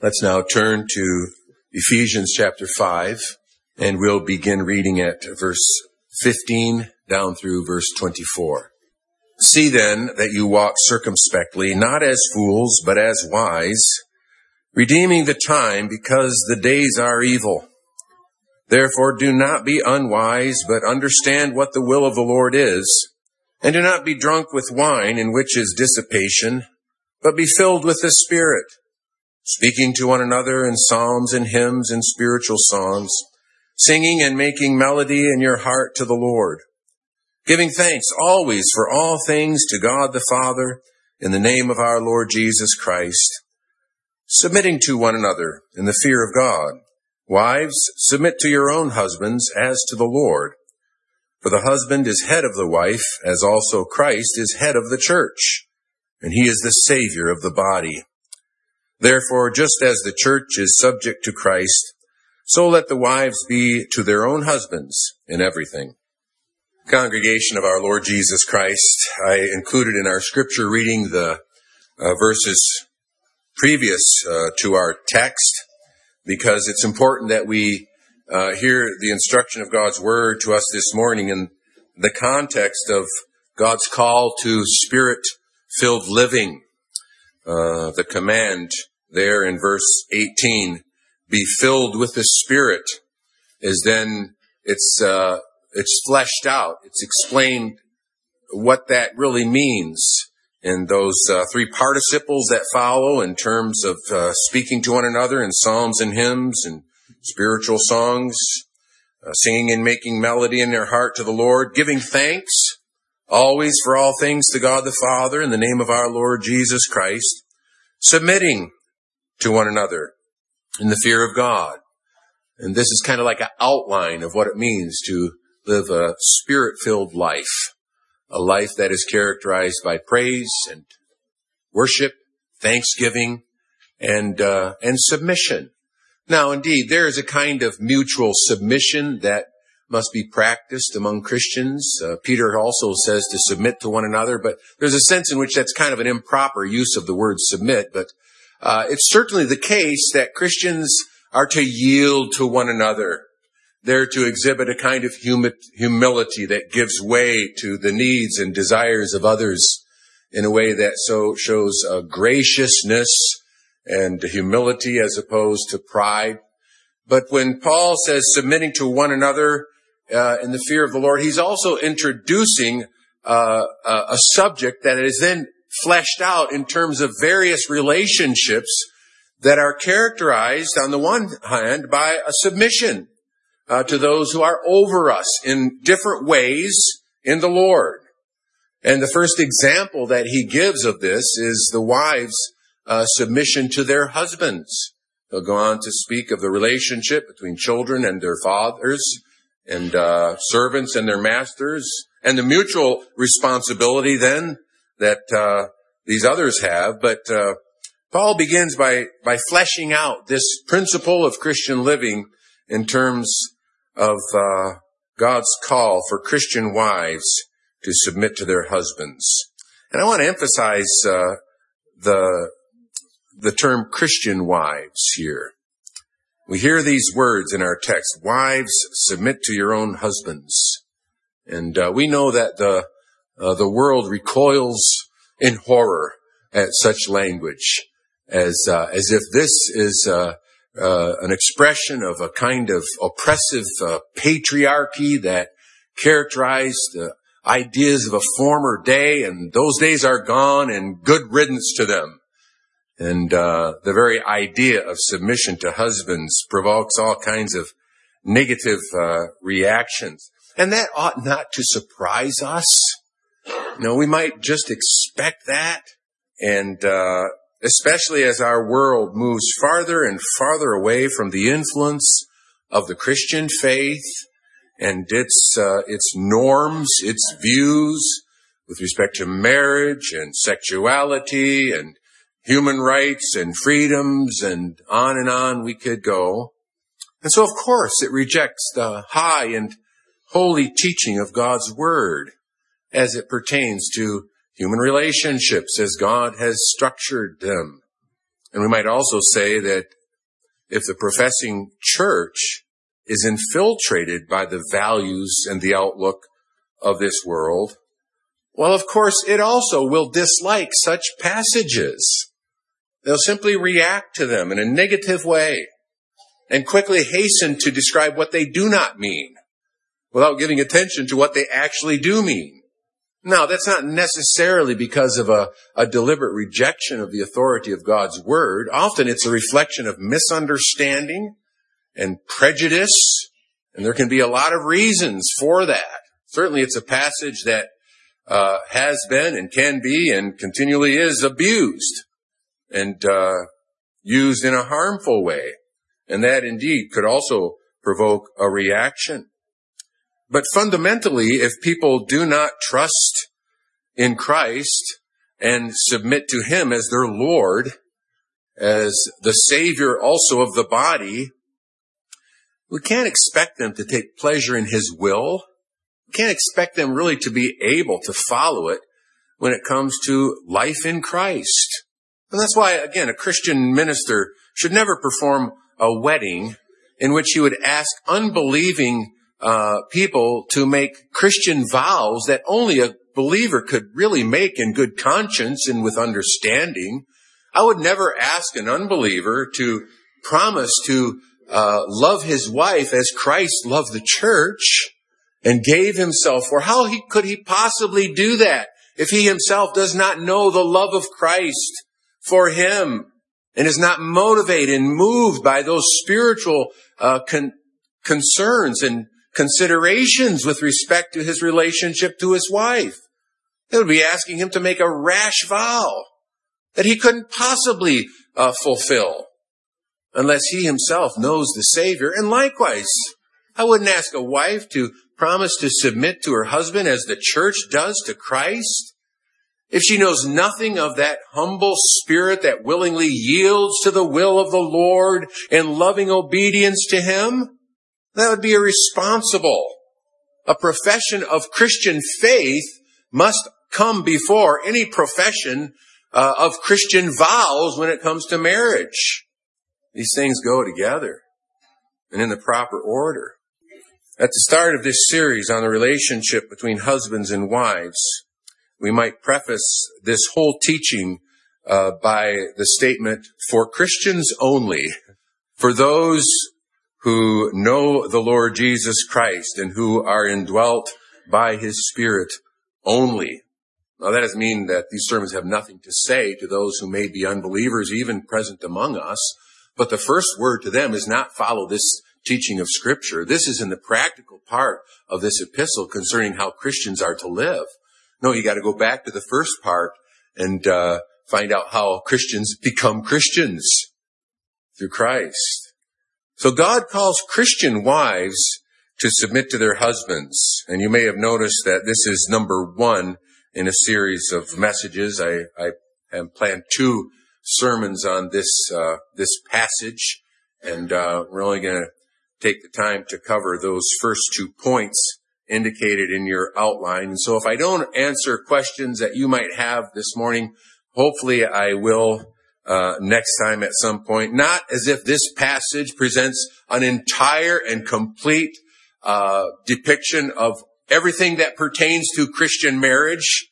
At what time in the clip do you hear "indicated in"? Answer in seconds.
515.48-516.26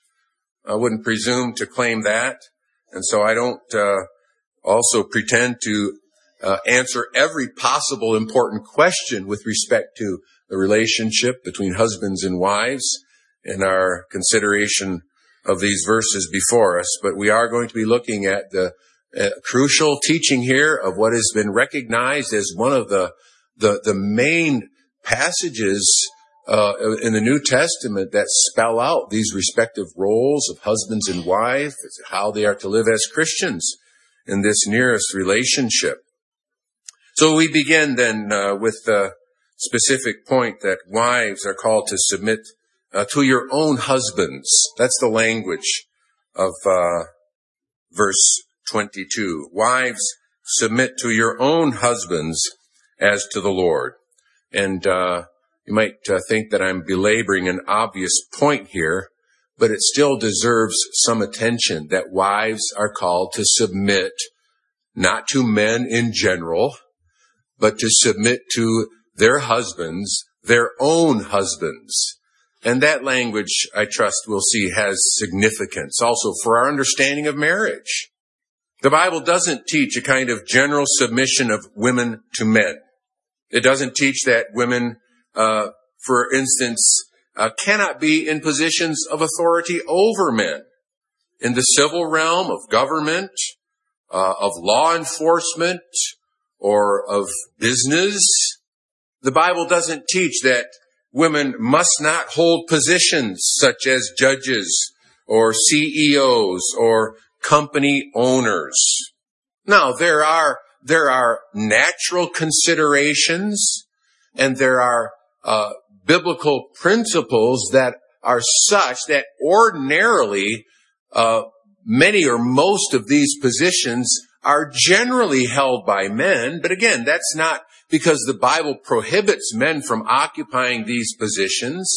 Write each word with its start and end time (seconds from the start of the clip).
I 0.67 0.75
wouldn't 0.75 1.05
presume 1.05 1.55
to 1.55 1.67
claim 1.67 2.03
that, 2.03 2.37
and 2.93 3.05
so 3.05 3.23
I 3.23 3.35
don't 3.35 3.63
uh, 3.73 4.03
also 4.65 5.05
pretend 5.05 5.57
to 5.63 5.99
uh, 6.43 6.59
answer 6.67 7.07
every 7.15 7.49
possible 7.49 8.17
important 8.17 8.65
question 8.65 9.27
with 9.27 9.47
respect 9.47 9.97
to 9.99 10.19
the 10.49 10.57
relationship 10.57 11.45
between 11.45 11.75
husbands 11.75 12.25
and 12.25 12.39
wives 12.39 12.87
in 13.45 13.63
our 13.63 14.07
consideration 14.11 15.03
of 15.45 15.61
these 15.61 15.85
verses 15.87 16.29
before 16.33 16.79
us, 16.79 16.99
but 17.03 17.17
we 17.17 17.31
are 17.31 17.49
going 17.49 17.69
to 17.69 17.75
be 17.75 17.85
looking 17.85 18.25
at 18.25 18.51
the 18.51 18.73
uh, 19.19 19.31
crucial 19.45 19.99
teaching 20.05 20.43
here 20.43 20.75
of 20.75 20.97
what 20.97 21.13
has 21.13 21.31
been 21.35 21.53
recognized 21.53 22.33
as 22.35 22.53
one 22.55 22.73
of 22.73 22.89
the 22.89 23.13
the, 23.59 23.81
the 23.85 23.95
main 23.95 24.69
passages 25.03 26.11
uh, 26.49 26.75
in 27.03 27.13
the 27.13 27.21
New 27.21 27.41
Testament 27.43 28.13
that 28.13 28.27
spell 28.29 28.79
out 28.79 29.11
these 29.11 29.33
respective 29.35 29.87
roles 29.97 30.49
of 30.51 30.59
husbands 30.59 31.09
and 31.09 31.25
wives, 31.25 31.75
how 32.11 32.31
they 32.31 32.45
are 32.45 32.55
to 32.57 32.69
live 32.69 32.87
as 32.93 33.07
Christians 33.07 33.77
in 34.27 34.43
this 34.43 34.67
nearest 34.67 35.15
relationship. 35.15 35.99
So 37.15 37.35
we 37.35 37.51
begin 37.51 37.95
then 37.95 38.31
uh, 38.31 38.57
with 38.57 38.77
the 38.85 39.13
specific 39.57 40.27
point 40.27 40.61
that 40.61 40.79
wives 40.89 41.45
are 41.47 41.55
called 41.55 41.89
to 41.89 41.97
submit 41.99 42.41
uh, 42.93 43.05
to 43.13 43.23
your 43.23 43.49
own 43.51 43.77
husbands. 43.77 44.49
That's 44.79 44.97
the 45.01 45.09
language 45.09 45.87
of 46.35 46.53
uh, 46.65 47.05
verse 47.93 48.43
22. 48.71 49.51
Wives, 49.53 50.03
submit 50.45 50.97
to 50.99 51.11
your 51.11 51.41
own 51.41 51.73
husbands 51.73 52.41
as 53.01 53.27
to 53.33 53.41
the 53.41 53.51
Lord. 53.51 53.95
And 54.53 54.87
uh, 54.87 55.25
you 55.67 55.75
might 55.75 55.97
uh, 56.09 56.19
think 56.29 56.51
that 56.51 56.63
I'm 56.63 56.85
belaboring 56.87 57.49
an 57.49 57.61
obvious 57.67 58.13
point 58.39 58.69
here, 58.69 59.09
but 59.59 59.71
it 59.71 59.81
still 59.81 60.17
deserves 60.17 60.77
some 60.93 61.23
attention 61.23 61.89
that 61.89 62.11
wives 62.11 62.73
are 62.77 62.93
called 62.93 63.33
to 63.35 63.43
submit 63.45 64.13
not 64.95 65.27
to 65.29 65.47
men 65.47 65.87
in 65.89 66.13
general, 66.13 66.77
but 67.59 67.79
to 67.79 67.89
submit 67.91 68.41
to 68.55 68.89
their 69.17 69.41
husbands, 69.41 70.25
their 70.45 70.71
own 70.81 71.21
husbands. 71.21 72.19
And 72.65 72.83
that 72.83 73.05
language, 73.05 73.69
I 73.75 73.87
trust 73.91 74.25
we'll 74.27 74.41
see 74.41 74.71
has 74.71 74.97
significance 75.17 76.01
also 76.01 76.33
for 76.43 76.59
our 76.59 76.69
understanding 76.69 77.27
of 77.27 77.37
marriage. 77.37 78.11
The 78.83 78.91
Bible 78.91 79.21
doesn't 79.21 79.67
teach 79.67 79.97
a 79.97 80.03
kind 80.03 80.31
of 80.31 80.47
general 80.47 80.85
submission 80.87 81.51
of 81.51 81.67
women 81.75 82.23
to 82.35 82.45
men. 82.45 82.77
It 83.51 83.63
doesn't 83.63 83.95
teach 83.95 84.23
that 84.27 84.47
women, 84.53 84.97
uh, 85.35 85.69
for 86.05 86.33
instance, 86.33 87.05
uh, 87.37 87.51
cannot 87.59 88.01
be 88.01 88.29
in 88.29 88.41
positions 88.41 89.07
of 89.11 89.23
authority 89.23 89.81
over 89.87 90.33
men. 90.33 90.63
In 91.41 91.55
the 91.55 91.63
civil 91.63 92.07
realm 92.07 92.51
of 92.51 92.69
government, 92.71 93.31
uh, 94.11 94.35
of 94.41 94.53
law 94.57 94.95
enforcement, 94.97 95.83
or 96.59 97.09
of 97.09 97.29
business, 97.59 98.23
the 99.27 99.33
Bible 99.33 99.67
doesn't 99.67 100.07
teach 100.09 100.43
that 100.45 100.67
women 101.11 101.57
must 101.59 101.99
not 102.01 102.29
hold 102.35 102.69
positions 102.69 103.41
such 103.59 103.85
as 103.85 104.13
judges 104.17 104.93
or 105.27 105.53
CEOs 105.53 106.63
or 106.79 107.17
company 107.43 108.09
owners. 108.15 108.77
Now, 109.67 109.91
there 109.91 110.23
are, 110.23 110.61
there 110.81 111.11
are 111.11 111.41
natural 111.53 112.29
considerations 112.29 113.89
and 114.37 114.59
there 114.59 114.81
are, 114.81 115.11
uh, 115.43 115.73
biblical 116.05 116.69
principles 116.81 117.71
that 117.73 117.97
are 118.23 118.41
such 118.69 118.99
that 119.09 119.25
ordinarily, 119.45 120.65
uh, 121.13 121.43
many 121.85 122.29
or 122.29 122.39
most 122.39 122.95
of 122.95 123.09
these 123.09 123.37
positions 123.41 124.21
are 124.45 124.71
generally 124.73 125.47
held 125.47 125.85
by 125.85 126.07
men. 126.07 126.61
But 126.63 126.71
again, 126.71 127.05
that's 127.05 127.35
not 127.35 127.63
because 127.89 128.21
the 128.27 128.35
Bible 128.35 128.77
prohibits 128.77 129.55
men 129.55 129.83
from 129.83 130.03
occupying 130.07 130.85
these 130.85 131.15
positions. 131.17 131.91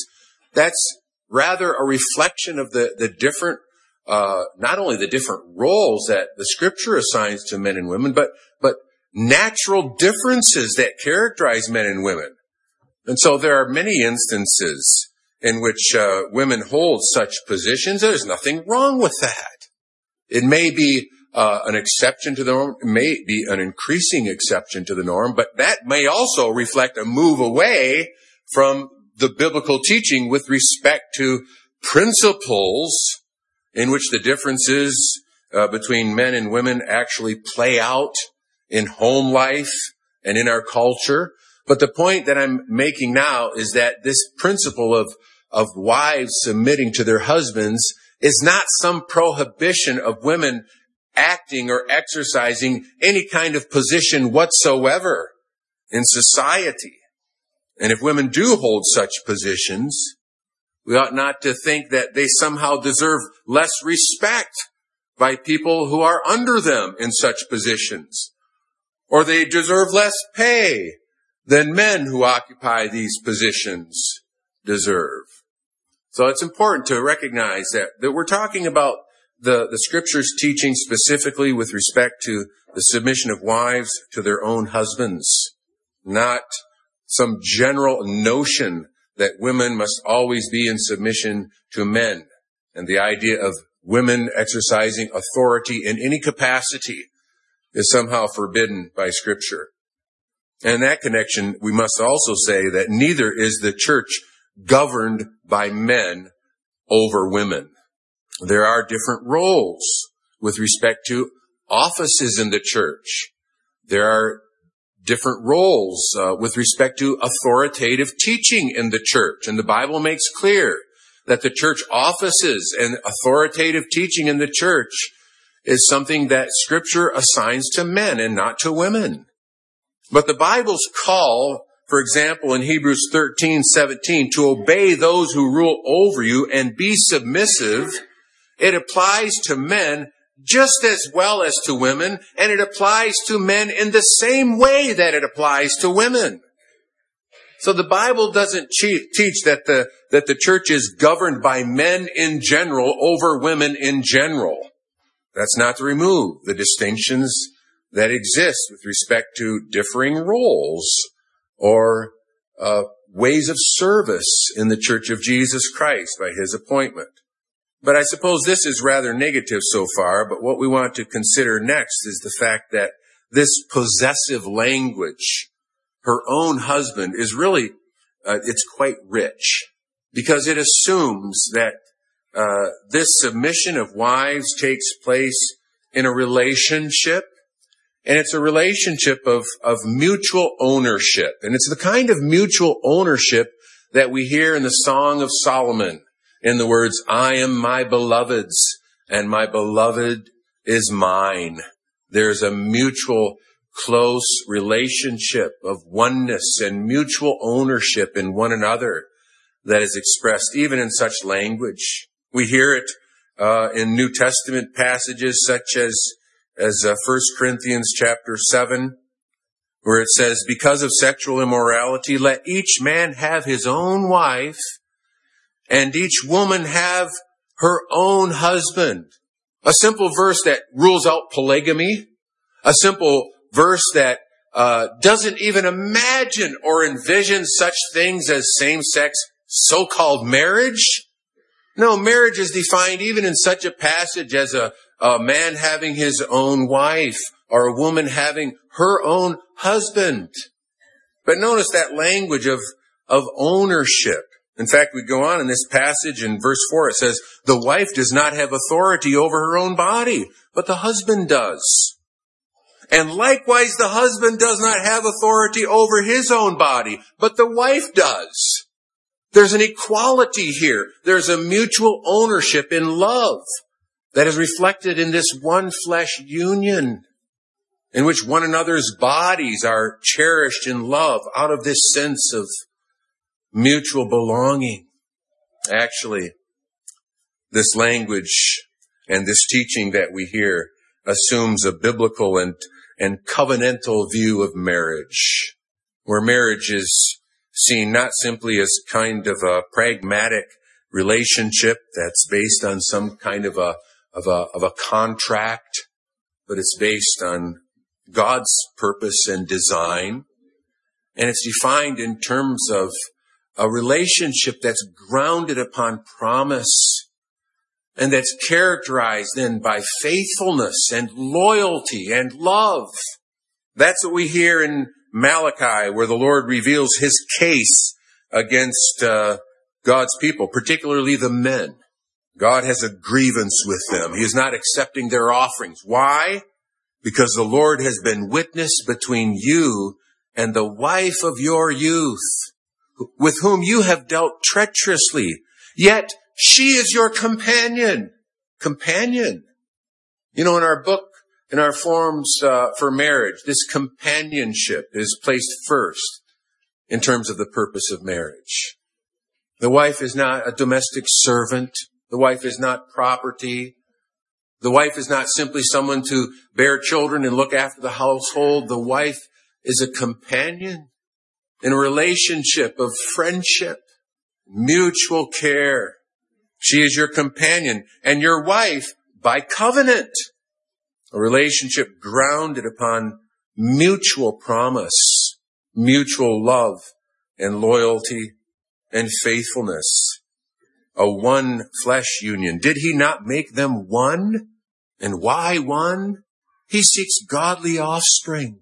That's 0.53 0.99
rather 1.29 1.73
a 1.73 1.85
reflection 1.85 2.59
of 2.59 2.71
the, 2.71 2.95
the 2.97 3.07
different 3.07 3.59
uh, 4.07 4.45
not 4.57 4.79
only 4.79 4.97
the 4.97 5.07
different 5.07 5.43
roles 5.55 6.07
that 6.09 6.29
the 6.35 6.45
scripture 6.45 6.95
assigns 6.95 7.43
to 7.43 7.59
men 7.59 7.77
and 7.77 7.87
women, 7.87 8.11
but 8.11 8.29
but 8.59 8.75
natural 9.13 9.95
differences 9.95 10.73
that 10.77 10.93
characterize 11.03 11.69
men 11.69 11.85
and 11.85 12.03
women. 12.03 12.35
And 13.05 13.19
so 13.19 13.37
there 13.37 13.61
are 13.61 13.69
many 13.69 14.01
instances 14.01 15.09
in 15.41 15.61
which 15.61 15.95
uh, 15.95 16.23
women 16.31 16.61
hold 16.61 17.01
such 17.13 17.33
positions. 17.47 18.01
There's 18.01 18.25
nothing 18.25 18.63
wrong 18.67 18.99
with 18.99 19.13
that. 19.21 19.67
It 20.27 20.43
may 20.43 20.71
be 20.71 21.09
an 21.33 21.75
exception 21.75 22.35
to 22.35 22.43
the 22.43 22.51
norm, 22.51 22.75
may 22.83 23.23
be 23.25 23.45
an 23.47 23.59
increasing 23.59 24.27
exception 24.27 24.85
to 24.85 24.95
the 24.95 25.03
norm, 25.03 25.33
but 25.35 25.47
that 25.57 25.79
may 25.85 26.05
also 26.05 26.49
reflect 26.49 26.97
a 26.97 27.05
move 27.05 27.39
away 27.39 28.09
from 28.51 28.89
the 29.17 29.29
biblical 29.29 29.79
teaching 29.79 30.29
with 30.29 30.49
respect 30.49 31.13
to 31.15 31.45
principles 31.81 33.21
in 33.73 33.91
which 33.91 34.09
the 34.11 34.19
differences 34.19 35.21
uh, 35.53 35.67
between 35.67 36.15
men 36.15 36.33
and 36.33 36.51
women 36.51 36.81
actually 36.87 37.35
play 37.35 37.79
out 37.79 38.13
in 38.69 38.85
home 38.85 39.31
life 39.33 39.71
and 40.23 40.37
in 40.37 40.47
our 40.47 40.61
culture. 40.61 41.33
But 41.67 41.79
the 41.79 41.87
point 41.87 42.25
that 42.25 42.37
I'm 42.37 42.61
making 42.67 43.13
now 43.13 43.51
is 43.51 43.71
that 43.75 44.03
this 44.03 44.17
principle 44.37 44.95
of, 44.95 45.07
of 45.51 45.67
wives 45.75 46.31
submitting 46.41 46.91
to 46.93 47.03
their 47.03 47.19
husbands 47.19 47.81
is 48.21 48.41
not 48.43 48.63
some 48.81 49.05
prohibition 49.07 49.99
of 49.99 50.23
women 50.23 50.65
acting 51.19 51.69
or 51.69 51.85
exercising 51.89 52.85
any 53.01 53.27
kind 53.27 53.55
of 53.55 53.69
position 53.69 54.31
whatsoever 54.31 55.31
in 55.91 56.03
society. 56.05 56.97
And 57.79 57.91
if 57.91 58.01
women 58.01 58.27
do 58.27 58.55
hold 58.55 58.83
such 58.85 59.11
positions, 59.25 60.15
we 60.85 60.95
ought 60.95 61.13
not 61.13 61.41
to 61.41 61.53
think 61.53 61.91
that 61.91 62.13
they 62.13 62.27
somehow 62.27 62.77
deserve 62.77 63.21
less 63.45 63.71
respect 63.83 64.55
by 65.17 65.35
people 65.35 65.89
who 65.89 66.01
are 66.01 66.25
under 66.25 66.61
them 66.61 66.95
in 66.99 67.11
such 67.11 67.49
positions. 67.49 68.33
Or 69.07 69.23
they 69.23 69.45
deserve 69.45 69.93
less 69.93 70.13
pay 70.35 70.93
than 71.45 71.73
men 71.73 72.05
who 72.05 72.23
occupy 72.23 72.87
these 72.87 73.19
positions 73.23 74.21
deserve. 74.65 75.25
So 76.11 76.27
it's 76.27 76.43
important 76.43 76.85
to 76.87 77.03
recognize 77.03 77.65
that, 77.73 77.89
that 78.01 78.11
we're 78.11 78.25
talking 78.25 78.65
about 78.65 78.97
the, 79.41 79.67
the 79.69 79.79
scriptures 79.79 80.33
teaching 80.39 80.73
specifically 80.75 81.53
with 81.53 81.73
respect 81.73 82.15
to 82.25 82.45
the 82.75 82.81
submission 82.81 83.31
of 83.31 83.41
wives 83.41 83.89
to 84.11 84.21
their 84.21 84.43
own 84.43 84.67
husbands, 84.67 85.55
not 86.03 86.41
some 87.05 87.39
general 87.41 87.99
notion 88.03 88.87
that 89.17 89.33
women 89.39 89.75
must 89.75 90.01
always 90.05 90.49
be 90.49 90.67
in 90.67 90.75
submission 90.77 91.49
to 91.73 91.85
men. 91.85 92.27
And 92.73 92.87
the 92.87 92.99
idea 92.99 93.41
of 93.43 93.53
women 93.83 94.29
exercising 94.35 95.09
authority 95.13 95.81
in 95.83 95.97
any 95.97 96.19
capacity 96.19 97.05
is 97.73 97.91
somehow 97.91 98.27
forbidden 98.27 98.91
by 98.95 99.09
scripture. 99.09 99.69
And 100.63 100.75
in 100.75 100.81
that 100.81 101.01
connection, 101.01 101.55
we 101.61 101.71
must 101.71 101.99
also 102.01 102.33
say 102.45 102.69
that 102.69 102.89
neither 102.89 103.31
is 103.31 103.59
the 103.61 103.73
church 103.73 104.09
governed 104.65 105.25
by 105.45 105.69
men 105.69 106.29
over 106.89 107.29
women. 107.29 107.71
There 108.41 108.65
are 108.65 108.83
different 108.83 109.25
roles 109.25 109.85
with 110.41 110.59
respect 110.59 110.99
to 111.07 111.29
offices 111.69 112.39
in 112.39 112.49
the 112.49 112.61
church. 112.63 113.31
There 113.85 114.09
are 114.09 114.41
different 115.03 115.45
roles 115.45 116.15
uh, 116.17 116.35
with 116.35 116.57
respect 116.57 116.99
to 116.99 117.19
authoritative 117.21 118.11
teaching 118.19 118.71
in 118.75 118.89
the 118.89 119.01
church. 119.03 119.47
And 119.47 119.57
the 119.57 119.63
Bible 119.63 119.99
makes 119.99 120.23
clear 120.35 120.77
that 121.25 121.41
the 121.41 121.49
church 121.49 121.81
offices 121.91 122.75
and 122.79 122.97
authoritative 123.05 123.85
teaching 123.91 124.27
in 124.27 124.37
the 124.37 124.51
church 124.51 124.91
is 125.65 125.87
something 125.87 126.27
that 126.27 126.49
scripture 126.51 127.09
assigns 127.09 127.69
to 127.69 127.83
men 127.83 128.19
and 128.19 128.35
not 128.35 128.59
to 128.59 128.71
women. 128.71 129.25
But 130.11 130.25
the 130.25 130.33
Bible's 130.33 130.89
call, 131.05 131.65
for 131.87 131.99
example, 131.99 132.53
in 132.53 132.63
Hebrews 132.63 133.09
13, 133.11 133.63
17, 133.63 134.31
to 134.35 134.49
obey 134.49 134.95
those 134.95 135.33
who 135.33 135.53
rule 135.53 135.81
over 135.85 136.23
you 136.23 136.49
and 136.51 136.75
be 136.75 136.93
submissive, 136.95 137.91
it 138.59 138.73
applies 138.73 139.33
to 139.43 139.55
men 139.55 140.11
just 140.41 140.83
as 140.85 141.11
well 141.13 141.41
as 141.41 141.53
to 141.65 141.75
women, 141.75 142.19
and 142.37 142.51
it 142.51 142.59
applies 142.59 143.15
to 143.27 143.39
men 143.39 143.69
in 143.69 143.91
the 143.91 144.01
same 144.01 144.57
way 144.57 144.93
that 144.93 145.13
it 145.13 145.23
applies 145.23 145.75
to 145.81 145.89
women. 145.89 146.41
So 147.59 147.73
the 147.73 147.83
Bible 147.83 148.31
doesn't 148.31 148.69
teach 148.71 149.41
that 149.43 149.65
the, 149.65 149.89
that 150.11 150.27
the 150.27 150.37
church 150.39 150.71
is 150.71 150.95
governed 150.97 151.43
by 151.43 151.63
men 151.63 152.07
in 152.15 152.39
general 152.41 152.95
over 153.01 153.37
women 153.37 153.75
in 153.77 154.01
general. 154.01 154.69
That's 155.35 155.57
not 155.57 155.77
to 155.77 155.83
remove 155.83 156.37
the 156.45 156.53
distinctions 156.53 157.49
that 157.91 158.11
exist 158.11 158.59
with 158.71 158.85
respect 158.85 159.35
to 159.37 159.61
differing 159.69 160.15
roles 160.15 160.89
or 161.57 162.11
uh, 162.61 162.83
ways 163.13 163.49
of 163.49 163.55
service 163.57 164.51
in 164.55 164.69
the 164.69 164.77
church 164.77 165.09
of 165.09 165.21
Jesus 165.21 165.69
Christ 165.69 166.11
by 166.19 166.29
his 166.29 166.53
appointment. 166.53 167.09
But 167.81 167.95
I 167.95 168.01
suppose 168.03 168.41
this 168.45 168.65
is 168.65 168.83
rather 168.85 169.13
negative 169.13 169.61
so 169.61 169.85
far, 169.95 170.27
but 170.27 170.43
what 170.43 170.59
we 170.59 170.67
want 170.67 170.95
to 170.95 171.05
consider 171.05 171.59
next 171.59 172.05
is 172.05 172.19
the 172.23 172.45
fact 172.45 172.71
that 172.71 172.91
this 173.31 173.49
possessive 173.71 174.45
language, 174.45 175.49
her 176.01 176.21
own 176.27 176.57
husband, 176.57 177.13
is 177.17 177.33
really, 177.33 177.71
uh, 178.25 178.39
it's 178.43 178.65
quite 178.75 178.97
rich 179.07 179.65
because 180.13 180.47
it 180.47 180.57
assumes 180.57 181.49
that 181.53 181.75
uh, 182.35 182.69
this 182.89 183.07
submission 183.19 183.77
of 183.77 183.93
wives 183.93 184.53
takes 184.59 184.85
place 185.03 185.55
in 185.93 186.05
a 186.05 186.11
relationship 186.11 187.23
and 188.05 188.17
it's 188.17 188.33
a 188.33 188.39
relationship 188.39 189.19
of, 189.25 189.45
of 189.63 189.77
mutual 189.85 190.55
ownership. 190.59 191.33
And 191.41 191.53
it's 191.53 191.69
the 191.69 191.75
kind 191.75 192.09
of 192.09 192.17
mutual 192.19 192.79
ownership 192.83 193.51
that 193.93 194.11
we 194.11 194.25
hear 194.25 194.55
in 194.55 194.63
the 194.63 194.69
Song 194.69 195.21
of 195.21 195.29
Solomon 195.43 196.01
in 196.41 196.57
the 196.57 196.67
words, 196.67 197.01
I 197.07 197.35
am 197.35 197.55
my 197.55 197.83
beloved's 197.83 198.79
and 199.09 199.29
my 199.29 199.45
beloved 199.45 200.29
is 200.65 200.91
mine. 200.91 201.59
There's 202.09 202.41
a 202.41 202.51
mutual 202.51 203.35
close 203.85 204.25
relationship 204.47 205.53
of 205.63 205.77
oneness 205.85 206.59
and 206.61 206.85
mutual 206.85 207.37
ownership 207.41 208.15
in 208.15 208.33
one 208.33 208.51
another 208.51 209.05
that 209.65 209.81
is 209.81 209.95
expressed 209.95 210.55
even 210.55 210.79
in 210.79 210.89
such 210.89 211.23
language. 211.23 212.07
We 212.33 212.45
hear 212.45 212.73
it 212.73 212.89
uh, 213.39 213.69
in 213.71 213.95
New 213.95 214.11
Testament 214.11 214.75
passages 214.75 215.43
such 215.45 215.77
as 215.77 215.95
as 216.57 216.83
uh, 216.85 216.93
1 217.07 217.19
Corinthians 217.37 217.93
chapter 217.95 218.35
7 218.35 218.97
where 219.83 220.01
it 220.01 220.09
says 220.09 220.43
because 220.45 220.83
of 220.83 220.91
sexual 220.91 221.41
immorality 221.41 222.17
let 222.17 222.41
each 222.45 222.81
man 222.81 223.13
have 223.13 223.45
his 223.45 223.65
own 223.65 224.09
wife 224.09 224.59
and 225.69 225.95
each 225.95 226.23
woman 226.25 226.65
have 226.65 227.09
her 227.57 227.81
own 227.91 228.31
husband. 228.31 229.05
A 229.63 229.73
simple 229.81 230.09
verse 230.15 230.41
that 230.45 230.61
rules 230.73 231.05
out 231.05 231.31
polygamy, 231.31 232.07
A 232.63 232.73
simple 232.73 233.29
verse 233.53 233.83
that 233.93 234.19
uh, 234.53 234.87
doesn't 235.01 235.39
even 235.39 235.65
imagine 235.65 236.55
or 236.63 236.85
envision 236.85 237.45
such 237.45 237.75
things 237.93 238.29
as 238.29 238.45
same-sex 238.57 239.17
so-called 239.45 240.27
marriage. 240.27 241.07
No, 241.77 241.97
marriage 241.97 242.39
is 242.39 242.51
defined 242.51 243.01
even 243.01 243.25
in 243.25 243.35
such 243.35 243.63
a 243.63 243.71
passage 243.71 244.33
as 244.33 244.53
a, 244.53 244.73
a 244.99 245.19
man 245.19 245.55
having 245.55 245.95
his 245.95 246.21
own 246.29 246.67
wife 246.67 247.19
or 247.49 247.67
a 247.67 247.75
woman 247.75 248.07
having 248.07 248.57
her 248.73 249.01
own 249.03 249.37
husband. 249.57 250.29
But 251.25 251.37
notice 251.37 251.69
that 251.71 251.95
language 251.95 252.45
of, 252.45 252.59
of 253.07 253.23
ownership. 253.37 254.25
In 254.59 254.67
fact, 254.67 254.91
we 254.93 255.03
go 255.03 255.23
on 255.23 255.39
in 255.39 255.47
this 255.47 255.65
passage 255.65 256.21
in 256.21 256.39
verse 256.39 256.59
4, 256.69 256.89
it 256.89 256.95
says, 256.95 257.19
the 257.45 257.59
wife 257.59 257.93
does 257.95 258.11
not 258.11 258.33
have 258.33 258.51
authority 258.51 259.15
over 259.15 259.37
her 259.37 259.57
own 259.57 259.75
body, 259.75 260.29
but 260.53 260.67
the 260.67 260.75
husband 260.75 261.29
does. 261.29 261.97
And 262.91 263.13
likewise, 263.13 263.75
the 263.77 263.87
husband 263.87 264.37
does 264.37 264.59
not 264.59 264.83
have 264.83 265.05
authority 265.05 265.65
over 265.65 266.01
his 266.01 266.29
own 266.29 266.57
body, 266.57 266.99
but 267.17 267.37
the 267.37 267.49
wife 267.49 267.93
does. 267.93 268.65
There's 269.31 269.53
an 269.53 269.61
equality 269.61 270.47
here. 270.51 270.87
There's 271.05 271.29
a 271.29 271.37
mutual 271.37 272.01
ownership 272.05 272.73
in 272.73 272.97
love 272.97 273.43
that 274.13 274.27
is 274.27 274.37
reflected 274.37 274.99
in 274.99 275.11
this 275.11 275.27
one 275.41 275.71
flesh 275.85 276.21
union 276.25 277.03
in 277.93 278.05
which 278.05 278.25
one 278.25 278.43
another's 278.43 278.95
bodies 278.99 279.63
are 279.63 279.99
cherished 280.01 280.67
in 280.67 280.83
love 280.83 281.21
out 281.35 281.51
of 281.51 281.63
this 281.63 281.79
sense 281.93 282.33
of 282.33 282.45
mutual 283.53 284.07
belonging. 284.07 284.87
Actually, 285.71 286.31
this 287.51 287.75
language 287.75 288.63
and 289.07 289.25
this 289.25 289.45
teaching 289.47 289.91
that 289.91 290.09
we 290.13 290.25
hear 290.25 290.69
assumes 291.05 291.65
a 291.65 291.71
biblical 291.71 292.37
and, 292.37 292.55
and 292.99 293.19
covenantal 293.25 294.07
view 294.11 294.41
of 294.41 294.55
marriage, 294.55 295.55
where 296.03 296.21
marriage 296.21 296.71
is 296.71 297.19
seen 297.53 297.91
not 297.91 298.11
simply 298.21 298.59
as 298.59 298.71
kind 298.89 299.27
of 299.27 299.37
a 299.43 299.63
pragmatic 299.73 300.45
relationship 300.91 301.77
that's 301.95 302.27
based 302.29 302.63
on 302.63 302.79
some 302.79 303.17
kind 303.17 303.45
of 303.45 303.57
a, 303.57 303.75
of 304.13 304.27
a, 304.27 304.47
of 304.53 304.63
a 304.63 304.71
contract, 304.71 305.87
but 306.47 306.57
it's 306.57 306.77
based 306.79 307.21
on 307.23 307.61
God's 308.11 308.53
purpose 308.77 309.27
and 309.27 309.47
design. 309.47 310.25
And 311.15 311.29
it's 311.29 311.45
defined 311.45 311.99
in 311.99 312.19
terms 312.19 312.69
of 312.71 312.91
a 313.59 313.69
relationship 313.69 314.55
that's 314.61 314.87
grounded 315.09 315.57
upon 315.57 316.03
promise 316.17 317.09
and 317.95 318.13
that's 318.13 318.35
characterized 318.47 319.31
then 319.35 319.59
by 319.59 319.81
faithfulness 320.01 320.91
and 320.91 321.11
loyalty 321.13 322.11
and 322.11 322.33
love. 322.33 322.89
That's 323.75 324.03
what 324.03 324.13
we 324.13 324.27
hear 324.27 324.63
in 324.63 324.87
Malachi 325.13 325.91
where 325.91 326.07
the 326.07 326.17
Lord 326.17 326.47
reveals 326.47 326.95
his 326.99 327.13
case 327.39 327.95
against 328.31 329.03
uh, 329.03 329.37
God's 329.83 330.15
people, 330.21 330.47
particularly 330.47 331.15
the 331.15 331.29
men. 331.29 331.75
God 332.37 332.63
has 332.63 332.81
a 332.83 332.89
grievance 332.89 333.63
with 333.67 333.81
them. 333.91 334.13
He 334.13 334.23
is 334.23 334.33
not 334.33 334.53
accepting 334.53 335.09
their 335.09 335.31
offerings. 335.31 335.81
Why? 335.83 336.43
because 337.03 337.33
the 337.35 337.43
Lord 337.43 337.81
has 337.81 337.99
been 338.03 338.29
witness 338.29 338.71
between 338.85 339.33
you 339.35 339.97
and 340.35 340.53
the 340.53 340.67
wife 340.67 341.23
of 341.23 341.39
your 341.39 341.71
youth, 341.71 342.19
with 343.17 343.39
whom 343.41 343.61
you 343.61 343.81
have 343.83 344.07
dealt 344.07 344.43
treacherously. 344.43 345.41
Yet 345.75 346.13
she 346.35 346.69
is 346.69 346.93
your 346.93 347.09
companion. 347.09 348.11
Companion. 348.59 349.43
You 350.33 350.43
know, 350.43 350.57
in 350.57 350.63
our 350.63 350.83
book, 350.83 351.05
in 351.51 351.59
our 351.59 351.73
forms 351.73 352.41
uh, 352.43 352.67
for 352.77 352.91
marriage, 352.91 353.37
this 353.45 353.65
companionship 353.65 354.89
is 354.93 355.19
placed 355.23 355.51
first 355.67 356.21
in 356.87 356.99
terms 356.99 357.29
of 357.29 357.37
the 357.37 357.45
purpose 357.45 357.91
of 357.91 358.03
marriage. 358.03 358.77
The 359.59 359.69
wife 359.69 360.01
is 360.01 360.15
not 360.15 360.47
a 360.47 360.51
domestic 360.51 361.05
servant. 361.07 361.71
The 362.09 362.17
wife 362.17 362.45
is 362.45 362.59
not 362.59 362.89
property. 362.89 363.75
The 364.61 364.71
wife 364.71 364.97
is 364.97 365.09
not 365.09 365.27
simply 365.29 365.61
someone 365.63 366.03
to 366.09 366.33
bear 366.53 366.79
children 366.79 367.25
and 367.25 367.35
look 367.35 367.53
after 367.53 367.81
the 367.81 367.91
household. 367.91 368.67
The 368.67 368.79
wife 368.79 369.19
is 369.63 369.81
a 369.81 369.91
companion 369.91 370.88
in 371.61 371.73
a 371.73 371.77
relationship 371.77 372.79
of 372.79 372.91
friendship, 373.15 373.79
mutual 374.47 375.27
care. 375.27 375.95
She 376.57 376.81
is 376.81 376.95
your 376.95 377.07
companion 377.07 377.85
and 378.03 378.21
your 378.21 378.43
wife 378.43 378.93
by 379.21 379.41
covenant. 379.41 380.11
A 381.13 381.19
relationship 381.19 381.99
grounded 381.99 382.65
upon 382.65 383.19
mutual 383.55 384.33
promise, 384.33 385.39
mutual 385.75 386.43
love 386.43 386.79
and 387.37 387.61
loyalty 387.61 388.33
and 388.91 389.09
faithfulness 389.23 390.19
a 390.99 391.09
one 391.09 391.63
flesh 391.83 392.19
union. 392.21 392.59
Did 392.61 392.75
he 392.77 392.93
not 392.93 393.25
make 393.25 393.53
them 393.53 393.87
one? 393.87 394.49
And 394.99 395.21
why 395.21 395.57
one? 395.57 396.23
He 396.67 396.83
seeks 396.83 397.25
godly 397.27 397.79
offspring. 397.79 398.59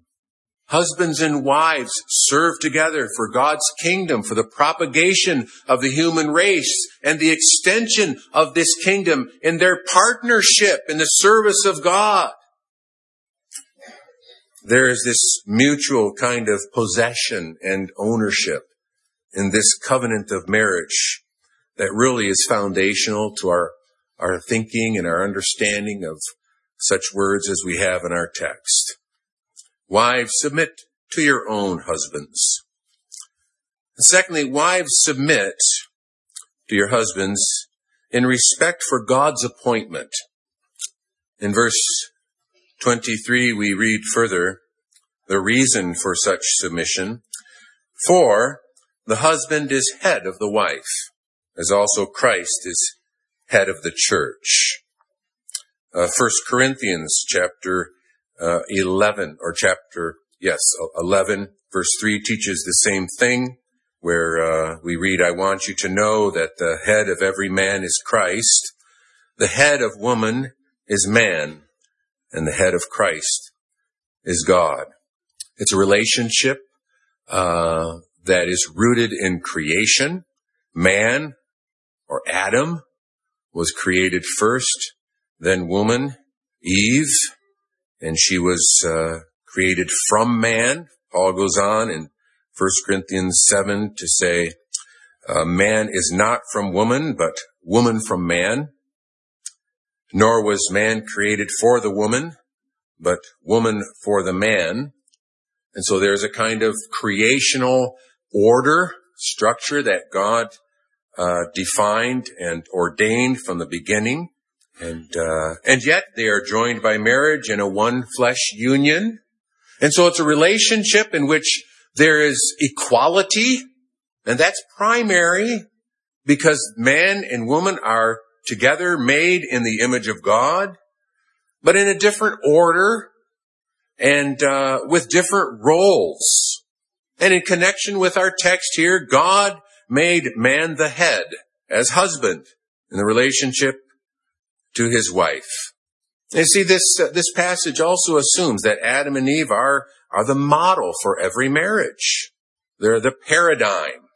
Husbands 0.68 1.22
and 1.22 1.44
wives 1.44 1.92
serve 2.08 2.60
together 2.60 3.08
for 3.16 3.30
God's 3.30 3.64
kingdom, 3.82 4.22
for 4.22 4.34
the 4.34 4.44
propagation 4.44 5.46
of 5.66 5.80
the 5.80 5.90
human 5.90 6.30
race 6.30 6.86
and 7.02 7.18
the 7.18 7.30
extension 7.30 8.16
of 8.34 8.52
this 8.52 8.68
kingdom 8.84 9.30
in 9.42 9.56
their 9.56 9.82
partnership 9.90 10.80
in 10.88 10.98
the 10.98 11.06
service 11.06 11.64
of 11.64 11.82
God. 11.82 12.32
There 14.62 14.88
is 14.88 15.02
this 15.06 15.40
mutual 15.46 16.12
kind 16.12 16.50
of 16.50 16.60
possession 16.74 17.56
and 17.62 17.90
ownership 17.98 18.64
in 19.32 19.50
this 19.50 19.78
covenant 19.78 20.30
of 20.30 20.50
marriage 20.50 21.22
that 21.78 21.94
really 21.94 22.26
is 22.26 22.44
foundational 22.46 23.34
to 23.36 23.48
our, 23.48 23.72
our 24.18 24.38
thinking 24.38 24.98
and 24.98 25.06
our 25.06 25.24
understanding 25.24 26.04
of 26.04 26.20
such 26.78 27.04
words 27.14 27.48
as 27.48 27.62
we 27.64 27.78
have 27.78 28.02
in 28.04 28.12
our 28.12 28.30
text. 28.34 28.97
Wives, 29.88 30.32
submit 30.34 30.82
to 31.12 31.22
your 31.22 31.48
own 31.48 31.82
husbands. 31.86 32.62
And 33.96 34.04
secondly, 34.04 34.44
wives, 34.44 34.90
submit 34.92 35.54
to 36.68 36.76
your 36.76 36.88
husbands 36.88 37.68
in 38.10 38.26
respect 38.26 38.84
for 38.88 39.04
God's 39.04 39.44
appointment. 39.44 40.10
In 41.40 41.52
verse 41.52 41.80
23, 42.82 43.52
we 43.52 43.72
read 43.72 44.00
further 44.12 44.60
the 45.26 45.40
reason 45.40 45.94
for 45.94 46.14
such 46.14 46.40
submission. 46.42 47.22
For 48.06 48.60
the 49.06 49.16
husband 49.16 49.72
is 49.72 49.96
head 50.00 50.26
of 50.26 50.38
the 50.38 50.50
wife 50.50 51.10
as 51.58 51.72
also 51.72 52.06
Christ 52.06 52.60
is 52.64 52.96
head 53.46 53.68
of 53.68 53.82
the 53.82 53.92
church. 53.94 54.82
Uh, 55.92 56.06
First 56.16 56.42
Corinthians 56.48 57.24
chapter 57.26 57.90
uh, 58.40 58.60
11 58.68 59.38
or 59.40 59.52
chapter, 59.52 60.16
yes, 60.40 60.60
11 60.98 61.48
verse 61.72 61.88
3 62.00 62.20
teaches 62.22 62.64
the 62.64 62.90
same 62.90 63.06
thing 63.18 63.58
where 64.00 64.38
uh, 64.38 64.76
we 64.82 64.96
read, 64.96 65.20
I 65.20 65.32
want 65.32 65.66
you 65.66 65.74
to 65.78 65.88
know 65.88 66.30
that 66.30 66.56
the 66.58 66.78
head 66.84 67.08
of 67.08 67.20
every 67.22 67.48
man 67.48 67.82
is 67.82 68.00
Christ. 68.04 68.72
The 69.38 69.48
head 69.48 69.82
of 69.82 69.92
woman 69.96 70.52
is 70.86 71.06
man 71.08 71.62
and 72.32 72.46
the 72.46 72.52
head 72.52 72.74
of 72.74 72.82
Christ 72.90 73.50
is 74.24 74.44
God. 74.46 74.86
It's 75.56 75.72
a 75.72 75.78
relationship 75.78 76.60
uh, 77.28 77.94
that 78.24 78.48
is 78.48 78.70
rooted 78.74 79.12
in 79.12 79.40
creation. 79.40 80.24
Man 80.74 81.34
or 82.08 82.22
Adam 82.28 82.82
was 83.52 83.72
created 83.72 84.24
first, 84.24 84.92
then 85.40 85.66
woman, 85.66 86.14
Eve, 86.62 87.12
and 88.00 88.18
she 88.18 88.38
was 88.38 88.82
uh, 88.86 89.20
created 89.46 89.90
from 90.08 90.40
man. 90.40 90.88
Paul 91.12 91.32
goes 91.32 91.56
on 91.58 91.90
in 91.90 92.10
1 92.56 92.68
Corinthians 92.86 93.44
7 93.48 93.94
to 93.96 94.08
say, 94.08 94.52
uh, 95.28 95.44
man 95.44 95.88
is 95.90 96.10
not 96.14 96.40
from 96.52 96.72
woman, 96.72 97.14
but 97.14 97.36
woman 97.62 98.00
from 98.00 98.26
man. 98.26 98.70
Nor 100.12 100.42
was 100.42 100.70
man 100.70 101.04
created 101.04 101.50
for 101.60 101.80
the 101.80 101.94
woman, 101.94 102.32
but 102.98 103.18
woman 103.42 103.82
for 104.02 104.22
the 104.22 104.32
man. 104.32 104.92
And 105.74 105.84
so 105.84 106.00
there's 106.00 106.24
a 106.24 106.30
kind 106.30 106.62
of 106.62 106.74
creational 106.90 107.96
order, 108.32 108.94
structure 109.16 109.82
that 109.82 110.04
God 110.10 110.48
uh, 111.18 111.44
defined 111.54 112.26
and 112.38 112.64
ordained 112.72 113.40
from 113.40 113.58
the 113.58 113.66
beginning. 113.66 114.30
And, 114.80 115.10
uh, 115.16 115.54
and 115.64 115.84
yet 115.84 116.04
they 116.16 116.26
are 116.26 116.42
joined 116.44 116.82
by 116.82 116.98
marriage 116.98 117.50
in 117.50 117.60
a 117.60 117.68
one 117.68 118.04
flesh 118.16 118.52
union. 118.54 119.18
And 119.80 119.92
so 119.92 120.06
it's 120.06 120.20
a 120.20 120.24
relationship 120.24 121.14
in 121.14 121.26
which 121.26 121.64
there 121.96 122.20
is 122.22 122.56
equality, 122.60 123.58
and 124.24 124.38
that's 124.38 124.62
primary 124.76 125.64
because 126.24 126.74
man 126.76 127.24
and 127.28 127.48
woman 127.48 127.78
are 127.82 128.20
together 128.46 128.96
made 128.96 129.42
in 129.50 129.62
the 129.62 129.80
image 129.82 130.06
of 130.06 130.22
God, 130.22 130.76
but 131.62 131.76
in 131.76 131.88
a 131.88 131.98
different 131.98 132.38
order. 132.44 133.10
and 133.98 134.40
uh, 134.42 134.80
with 134.84 135.08
different 135.08 135.60
roles. 135.60 136.64
And 137.18 137.34
in 137.34 137.42
connection 137.42 137.98
with 137.98 138.16
our 138.16 138.32
text 138.38 138.76
here, 138.76 139.04
God 139.04 139.58
made 139.88 140.36
man 140.36 140.76
the 140.76 140.88
head 140.88 141.24
as 141.68 141.90
husband 141.90 142.46
in 142.92 142.98
the 142.98 143.04
relationship 143.04 143.74
to 144.78 144.88
his 144.88 145.12
wife. 145.12 145.50
And 146.34 146.46
see, 146.46 146.62
this 146.62 146.82
uh, 147.00 147.08
this 147.12 147.30
passage 147.32 147.80
also 147.80 148.16
assumes 148.16 148.62
that 148.62 148.78
Adam 148.82 149.16
and 149.16 149.28
Eve 149.28 149.50
are 149.50 149.86
are 150.10 150.24
the 150.24 150.34
model 150.34 150.92
for 151.02 151.18
every 151.18 151.48
marriage. 151.48 152.32
They're 152.78 153.00
the 153.00 153.14
paradigm. 153.26 154.08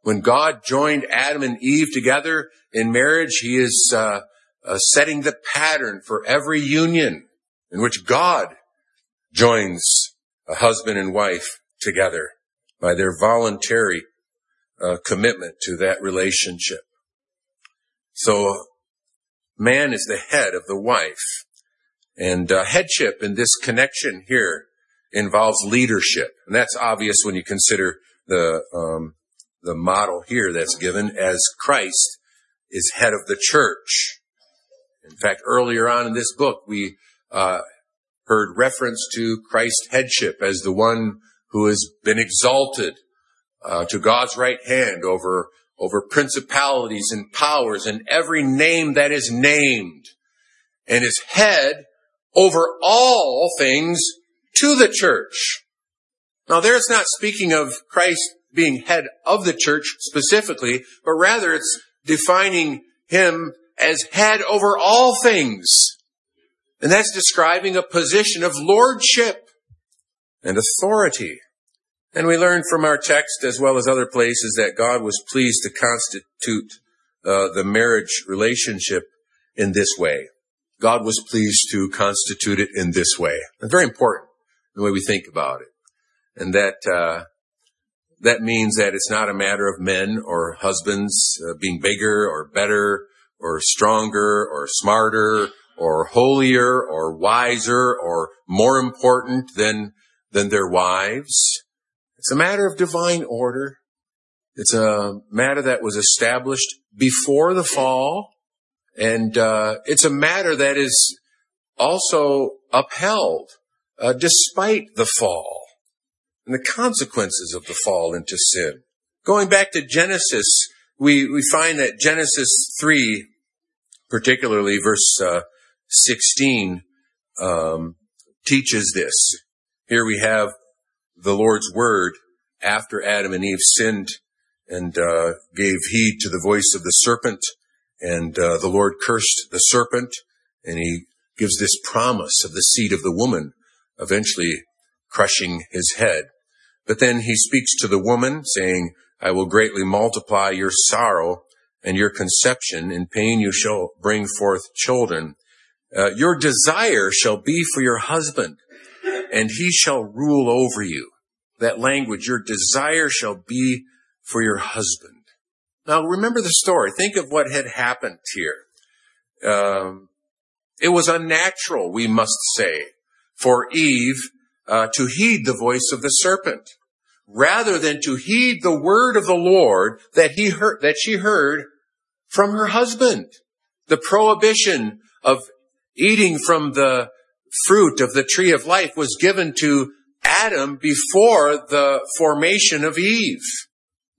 When 0.00 0.20
God 0.20 0.62
joined 0.66 1.06
Adam 1.10 1.42
and 1.42 1.62
Eve 1.62 1.88
together 1.92 2.50
in 2.72 2.90
marriage, 2.90 3.38
He 3.40 3.56
is 3.56 3.92
uh, 3.94 4.20
uh, 4.66 4.78
setting 4.78 5.20
the 5.20 5.36
pattern 5.54 6.00
for 6.04 6.24
every 6.26 6.60
union 6.60 7.28
in 7.70 7.80
which 7.80 8.04
God 8.04 8.48
joins 9.32 10.14
a 10.48 10.56
husband 10.56 10.98
and 10.98 11.14
wife 11.14 11.60
together 11.80 12.30
by 12.80 12.94
their 12.94 13.16
voluntary 13.18 14.02
uh, 14.82 14.96
commitment 15.04 15.54
to 15.62 15.76
that 15.76 16.02
relationship. 16.02 16.80
So 18.14 18.66
man 19.62 19.92
is 19.92 20.04
the 20.08 20.18
head 20.18 20.54
of 20.54 20.66
the 20.66 20.78
wife. 20.78 21.44
And 22.16 22.50
uh, 22.50 22.64
headship 22.64 23.22
in 23.22 23.34
this 23.34 23.54
connection 23.56 24.24
here 24.28 24.66
involves 25.12 25.58
leadership. 25.64 26.32
And 26.46 26.54
that's 26.54 26.76
obvious 26.76 27.18
when 27.24 27.34
you 27.34 27.44
consider 27.44 27.96
the, 28.26 28.62
um, 28.74 29.14
the 29.62 29.74
model 29.74 30.22
here 30.26 30.52
that's 30.52 30.76
given 30.76 31.16
as 31.16 31.40
Christ 31.60 32.18
is 32.70 32.92
head 32.96 33.12
of 33.12 33.26
the 33.26 33.38
church. 33.40 34.20
In 35.08 35.16
fact, 35.16 35.42
earlier 35.46 35.88
on 35.88 36.06
in 36.06 36.14
this 36.14 36.34
book, 36.34 36.62
we 36.66 36.96
uh, 37.30 37.60
heard 38.26 38.54
reference 38.56 39.08
to 39.14 39.42
Christ's 39.48 39.88
headship 39.90 40.36
as 40.42 40.60
the 40.60 40.72
one 40.72 41.18
who 41.50 41.66
has 41.66 41.90
been 42.04 42.18
exalted 42.18 42.94
uh, 43.64 43.84
to 43.86 43.98
God's 43.98 44.36
right 44.36 44.58
hand 44.66 45.04
over 45.04 45.48
over 45.82 46.00
principalities 46.00 47.08
and 47.10 47.32
powers 47.32 47.86
and 47.86 48.06
every 48.08 48.44
name 48.44 48.94
that 48.94 49.10
is 49.10 49.32
named, 49.32 50.06
and 50.86 51.04
is 51.04 51.20
head 51.26 51.84
over 52.36 52.78
all 52.80 53.50
things 53.58 53.98
to 54.54 54.76
the 54.76 54.88
church. 54.88 55.64
Now, 56.48 56.60
there's 56.60 56.86
not 56.88 57.04
speaking 57.18 57.52
of 57.52 57.72
Christ 57.88 58.22
being 58.54 58.82
head 58.82 59.06
of 59.26 59.44
the 59.44 59.56
church 59.58 59.96
specifically, 59.98 60.84
but 61.04 61.12
rather 61.12 61.52
it's 61.52 61.80
defining 62.04 62.84
him 63.08 63.52
as 63.76 64.02
head 64.12 64.40
over 64.42 64.78
all 64.78 65.20
things. 65.20 65.68
And 66.80 66.92
that's 66.92 67.12
describing 67.12 67.76
a 67.76 67.82
position 67.82 68.44
of 68.44 68.52
lordship 68.54 69.48
and 70.44 70.56
authority. 70.58 71.40
And 72.14 72.26
we 72.26 72.36
learn 72.36 72.62
from 72.68 72.84
our 72.84 72.98
text 72.98 73.42
as 73.42 73.58
well 73.58 73.78
as 73.78 73.88
other 73.88 74.06
places 74.06 74.54
that 74.58 74.76
God 74.76 75.02
was 75.02 75.22
pleased 75.32 75.62
to 75.62 75.70
constitute 75.70 76.72
uh, 77.24 77.52
the 77.54 77.64
marriage 77.64 78.24
relationship 78.28 79.04
in 79.56 79.72
this 79.72 79.88
way. 79.98 80.28
God 80.80 81.04
was 81.04 81.24
pleased 81.30 81.68
to 81.70 81.88
constitute 81.88 82.60
it 82.60 82.68
in 82.74 82.90
this 82.90 83.18
way. 83.18 83.38
It's 83.60 83.70
very 83.70 83.84
important 83.84 84.28
the 84.74 84.82
way 84.82 84.90
we 84.90 85.00
think 85.00 85.24
about 85.30 85.60
it. 85.62 85.68
And 86.36 86.52
that, 86.54 86.76
uh, 86.92 87.24
that 88.20 88.42
means 88.42 88.76
that 88.76 88.94
it's 88.94 89.10
not 89.10 89.28
a 89.28 89.34
matter 89.34 89.68
of 89.68 89.80
men 89.80 90.20
or 90.24 90.56
husbands 90.60 91.40
uh, 91.48 91.54
being 91.60 91.80
bigger 91.80 92.28
or 92.28 92.50
better 92.52 93.06
or 93.38 93.60
stronger 93.60 94.46
or 94.50 94.66
smarter 94.68 95.48
or 95.78 96.06
holier 96.06 96.82
or 96.82 97.16
wiser 97.16 97.96
or 97.96 98.30
more 98.48 98.78
important 98.78 99.50
than, 99.56 99.92
than 100.30 100.48
their 100.48 100.68
wives. 100.68 101.62
It's 102.22 102.30
a 102.30 102.36
matter 102.36 102.68
of 102.68 102.78
divine 102.78 103.24
order. 103.24 103.78
It's 104.54 104.72
a 104.72 105.14
matter 105.28 105.60
that 105.62 105.82
was 105.82 105.96
established 105.96 106.76
before 106.96 107.52
the 107.52 107.64
fall. 107.64 108.30
And 108.96 109.36
uh, 109.36 109.78
it's 109.86 110.04
a 110.04 110.10
matter 110.10 110.54
that 110.54 110.76
is 110.76 111.18
also 111.76 112.58
upheld 112.72 113.50
uh, 113.98 114.12
despite 114.12 114.94
the 114.94 115.08
fall 115.18 115.64
and 116.46 116.54
the 116.54 116.62
consequences 116.62 117.54
of 117.56 117.64
the 117.64 117.74
fall 117.84 118.14
into 118.14 118.36
sin. 118.38 118.82
Going 119.26 119.48
back 119.48 119.72
to 119.72 119.84
Genesis, 119.84 120.46
we, 120.96 121.28
we 121.28 121.42
find 121.50 121.80
that 121.80 121.98
Genesis 121.98 122.72
3, 122.80 123.26
particularly 124.08 124.78
verse 124.78 125.20
uh, 125.20 125.40
16, 125.88 126.82
um, 127.40 127.96
teaches 128.46 128.92
this. 128.94 129.12
Here 129.88 130.06
we 130.06 130.20
have 130.20 130.52
the 131.22 131.34
Lord's 131.34 131.72
word 131.74 132.14
after 132.62 133.02
Adam 133.02 133.32
and 133.32 133.44
Eve 133.44 133.58
sinned 133.60 134.08
and 134.68 134.96
uh, 134.98 135.32
gave 135.54 135.78
heed 135.90 136.18
to 136.20 136.28
the 136.28 136.40
voice 136.42 136.72
of 136.74 136.82
the 136.82 136.90
serpent, 136.90 137.40
and 138.00 138.38
uh, 138.38 138.58
the 138.58 138.68
Lord 138.68 138.94
cursed 139.04 139.48
the 139.50 139.58
serpent, 139.58 140.14
and 140.64 140.78
He 140.78 141.04
gives 141.36 141.58
this 141.58 141.78
promise 141.84 142.44
of 142.44 142.52
the 142.52 142.60
seed 142.60 142.92
of 142.92 143.02
the 143.02 143.14
woman, 143.14 143.52
eventually 143.98 144.52
crushing 145.08 145.62
his 145.70 145.94
head. 145.98 146.24
But 146.86 147.00
then 147.00 147.20
He 147.20 147.34
speaks 147.36 147.76
to 147.80 147.88
the 147.88 148.02
woman, 148.02 148.44
saying, 148.44 148.94
"I 149.20 149.30
will 149.30 149.46
greatly 149.46 149.84
multiply 149.84 150.50
your 150.50 150.70
sorrow 150.72 151.42
and 151.84 151.96
your 151.96 152.10
conception. 152.10 152.90
In 152.90 153.06
pain 153.06 153.40
you 153.40 153.52
shall 153.52 153.90
bring 154.00 154.26
forth 154.38 154.72
children. 154.74 155.34
Uh, 155.96 156.10
your 156.14 156.36
desire 156.36 157.10
shall 157.12 157.36
be 157.36 157.62
for 157.74 157.82
your 157.82 157.98
husband, 157.98 158.56
and 159.32 159.50
he 159.50 159.70
shall 159.70 160.02
rule 160.02 160.48
over 160.48 160.82
you." 160.82 161.11
That 161.62 161.78
language, 161.78 162.26
your 162.26 162.42
desire 162.42 163.08
shall 163.08 163.42
be 163.46 163.84
for 164.22 164.42
your 164.42 164.58
husband. 164.58 165.22
Now 165.86 166.02
remember 166.02 166.40
the 166.40 166.50
story. 166.50 166.90
Think 166.92 167.16
of 167.16 167.30
what 167.30 167.50
had 167.50 167.66
happened 167.66 168.18
here. 168.34 168.66
Um, 169.44 170.08
it 170.80 170.88
was 170.88 171.08
unnatural, 171.08 171.92
we 171.92 172.06
must 172.06 172.36
say, 172.56 172.86
for 173.34 173.68
Eve 173.72 174.20
uh, 174.68 174.88
to 174.94 175.06
heed 175.06 175.44
the 175.44 175.56
voice 175.56 175.90
of 175.92 176.02
the 176.02 176.08
serpent, 176.08 176.70
rather 177.26 177.78
than 177.78 178.00
to 178.04 178.16
heed 178.16 178.62
the 178.62 178.78
word 178.78 179.16
of 179.16 179.26
the 179.26 179.34
Lord 179.34 180.00
that 180.14 180.32
he 180.32 180.50
heard, 180.50 180.80
that 180.82 180.96
she 180.98 181.16
heard 181.16 181.64
from 182.28 182.52
her 182.52 182.66
husband. 182.66 183.26
The 183.88 183.96
prohibition 183.96 185.00
of 185.22 185.42
eating 185.96 186.38
from 186.38 186.72
the 186.72 187.10
fruit 187.66 188.00
of 188.00 188.12
the 188.12 188.24
tree 188.24 188.52
of 188.52 188.66
life 188.66 188.96
was 188.96 189.18
given 189.20 189.52
to 189.60 189.92
Adam 190.24 190.78
before 190.80 191.56
the 191.68 192.06
formation 192.18 192.84
of 192.84 192.98
Eve. 192.98 193.42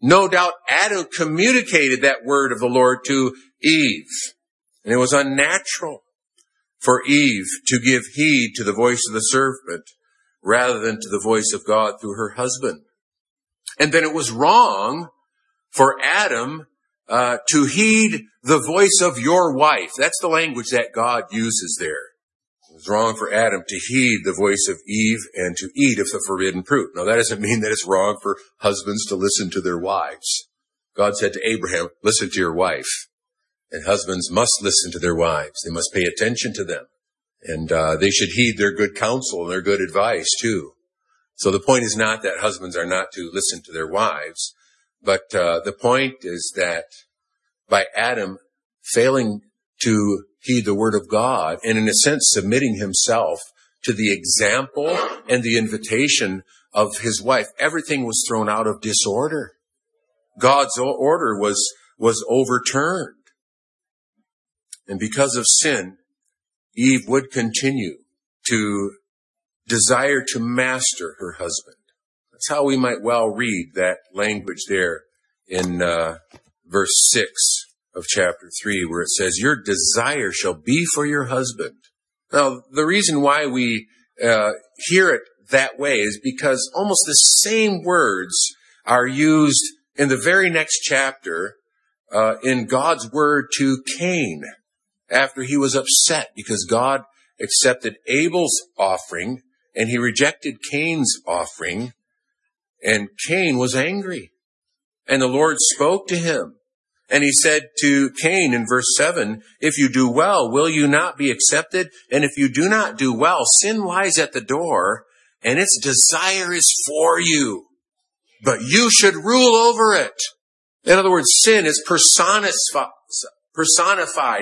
No 0.01 0.27
doubt 0.27 0.53
Adam 0.69 1.05
communicated 1.15 2.01
that 2.01 2.25
word 2.25 2.51
of 2.51 2.59
the 2.59 2.67
Lord 2.67 2.99
to 3.07 3.33
Eve. 3.61 4.07
And 4.83 4.93
it 4.93 4.97
was 4.97 5.13
unnatural 5.13 6.03
for 6.79 7.03
Eve 7.05 7.45
to 7.67 7.79
give 7.79 8.03
heed 8.13 8.53
to 8.55 8.63
the 8.63 8.73
voice 8.73 9.01
of 9.07 9.13
the 9.13 9.21
serpent 9.21 9.83
rather 10.43 10.79
than 10.79 10.95
to 10.95 11.09
the 11.09 11.21
voice 11.23 11.51
of 11.53 11.65
God 11.65 11.95
through 12.01 12.15
her 12.17 12.33
husband. 12.35 12.81
And 13.79 13.91
then 13.91 14.03
it 14.03 14.13
was 14.13 14.31
wrong 14.31 15.07
for 15.71 15.95
Adam 16.03 16.67
uh, 17.07 17.37
to 17.49 17.65
heed 17.65 18.23
the 18.43 18.59
voice 18.59 18.99
of 19.01 19.17
your 19.17 19.55
wife. 19.55 19.91
That's 19.97 20.19
the 20.21 20.27
language 20.27 20.67
that 20.71 20.93
God 20.93 21.23
uses 21.31 21.77
there. 21.79 22.12
It 22.83 22.89
was 22.89 22.97
wrong 22.97 23.15
for 23.15 23.33
Adam 23.33 23.63
to 23.65 23.79
heed 23.87 24.25
the 24.25 24.33
voice 24.33 24.67
of 24.69 24.77
Eve 24.85 25.19
and 25.35 25.55
to 25.55 25.69
eat 25.73 25.99
of 25.99 26.07
the 26.07 26.21
forbidden 26.27 26.63
fruit. 26.63 26.91
Now 26.93 27.05
that 27.05 27.15
doesn't 27.15 27.39
mean 27.39 27.61
that 27.61 27.71
it's 27.71 27.87
wrong 27.87 28.17
for 28.21 28.35
husbands 28.57 29.05
to 29.05 29.15
listen 29.15 29.49
to 29.51 29.61
their 29.61 29.77
wives. 29.77 30.49
God 30.93 31.15
said 31.15 31.31
to 31.33 31.47
Abraham, 31.47 31.89
listen 32.03 32.29
to 32.29 32.39
your 32.39 32.53
wife. 32.53 33.07
And 33.71 33.85
husbands 33.85 34.29
must 34.29 34.51
listen 34.61 34.91
to 34.91 34.99
their 34.99 35.15
wives. 35.15 35.61
They 35.63 35.71
must 35.71 35.93
pay 35.93 36.03
attention 36.03 36.51
to 36.55 36.65
them. 36.65 36.87
And 37.43 37.71
uh, 37.71 37.95
they 37.95 38.09
should 38.09 38.29
heed 38.35 38.57
their 38.57 38.73
good 38.73 38.95
counsel 38.95 39.43
and 39.43 39.51
their 39.51 39.61
good 39.61 39.79
advice 39.79 40.27
too. 40.41 40.73
So 41.35 41.51
the 41.51 41.61
point 41.61 41.83
is 41.83 41.95
not 41.95 42.21
that 42.23 42.39
husbands 42.41 42.75
are 42.75 42.85
not 42.85 43.13
to 43.13 43.31
listen 43.33 43.61
to 43.63 43.71
their 43.71 43.87
wives, 43.87 44.53
but 45.01 45.33
uh, 45.33 45.61
the 45.63 45.71
point 45.71 46.15
is 46.23 46.51
that 46.57 46.85
by 47.69 47.85
Adam 47.95 48.39
failing 48.93 49.41
to 49.81 50.23
heed 50.39 50.65
the 50.65 50.75
word 50.75 50.93
of 50.95 51.09
God 51.09 51.57
and 51.63 51.77
in 51.77 51.87
a 51.87 51.93
sense 51.93 52.29
submitting 52.31 52.75
himself 52.75 53.39
to 53.83 53.93
the 53.93 54.13
example 54.13 54.97
and 55.27 55.43
the 55.43 55.57
invitation 55.57 56.43
of 56.73 56.99
his 56.99 57.21
wife. 57.21 57.47
Everything 57.59 58.05
was 58.05 58.23
thrown 58.27 58.49
out 58.49 58.67
of 58.67 58.81
disorder. 58.81 59.53
God's 60.39 60.77
order 60.77 61.37
was, 61.37 61.61
was 61.97 62.25
overturned. 62.29 63.15
And 64.87 64.99
because 64.99 65.35
of 65.35 65.45
sin, 65.47 65.97
Eve 66.75 67.07
would 67.07 67.31
continue 67.31 67.97
to 68.47 68.91
desire 69.67 70.23
to 70.33 70.39
master 70.39 71.15
her 71.19 71.33
husband. 71.33 71.77
That's 72.31 72.49
how 72.49 72.65
we 72.65 72.75
might 72.75 73.01
well 73.01 73.29
read 73.29 73.71
that 73.75 73.99
language 74.13 74.65
there 74.67 75.03
in 75.47 75.81
uh, 75.81 76.17
verse 76.65 76.91
6 77.11 77.62
of 77.95 78.05
chapter 78.05 78.49
3 78.61 78.85
where 78.85 79.01
it 79.01 79.09
says, 79.09 79.37
your 79.37 79.55
desire 79.55 80.31
shall 80.31 80.53
be 80.53 80.85
for 80.93 81.05
your 81.05 81.25
husband. 81.25 81.75
Now, 82.31 82.61
the 82.71 82.85
reason 82.85 83.21
why 83.21 83.45
we, 83.45 83.87
uh, 84.23 84.51
hear 84.87 85.09
it 85.09 85.21
that 85.49 85.77
way 85.77 85.99
is 85.99 86.19
because 86.23 86.71
almost 86.75 87.03
the 87.05 87.13
same 87.13 87.83
words 87.83 88.33
are 88.85 89.07
used 89.07 89.63
in 89.95 90.09
the 90.09 90.17
very 90.17 90.49
next 90.49 90.79
chapter 90.81 91.55
uh, 92.11 92.35
in 92.43 92.65
God's 92.65 93.11
word 93.11 93.47
to 93.57 93.81
Cain 93.97 94.43
after 95.09 95.43
he 95.43 95.57
was 95.57 95.75
upset 95.75 96.29
because 96.35 96.65
God 96.69 97.03
accepted 97.41 97.97
Abel's 98.07 98.61
offering 98.77 99.41
and 99.75 99.89
he 99.89 99.97
rejected 99.97 100.57
Cain's 100.71 101.13
offering 101.27 101.93
and 102.83 103.09
Cain 103.27 103.57
was 103.57 103.75
angry 103.75 104.31
and 105.07 105.21
the 105.21 105.27
Lord 105.27 105.57
spoke 105.59 106.07
to 106.07 106.15
him 106.15 106.55
and 107.13 107.23
he 107.23 107.31
said 107.31 107.69
to 107.79 108.09
Cain 108.23 108.55
in 108.55 108.65
verse 108.65 108.87
7, 108.97 109.43
if 109.59 109.77
you 109.77 109.87
do 109.87 110.09
well, 110.09 110.51
will 110.51 110.67
you 110.67 110.87
not 110.87 111.15
be 111.15 111.29
accepted? 111.29 111.91
And 112.11 112.23
if 112.23 112.31
you 112.37 112.49
do 112.49 112.67
not 112.67 112.97
do 112.97 113.13
well, 113.13 113.43
sin 113.61 113.83
lies 113.83 114.17
at 114.17 114.33
the 114.33 114.41
door 114.41 115.05
and 115.43 115.59
its 115.59 115.79
desire 115.79 116.51
is 116.51 116.73
for 116.87 117.19
you, 117.19 117.67
but 118.43 118.63
you 118.63 118.89
should 118.89 119.13
rule 119.13 119.55
over 119.55 119.93
it. 119.93 120.19
In 120.85 120.97
other 120.97 121.11
words, 121.11 121.27
sin 121.43 121.67
is 121.67 121.83
personified 121.85 122.89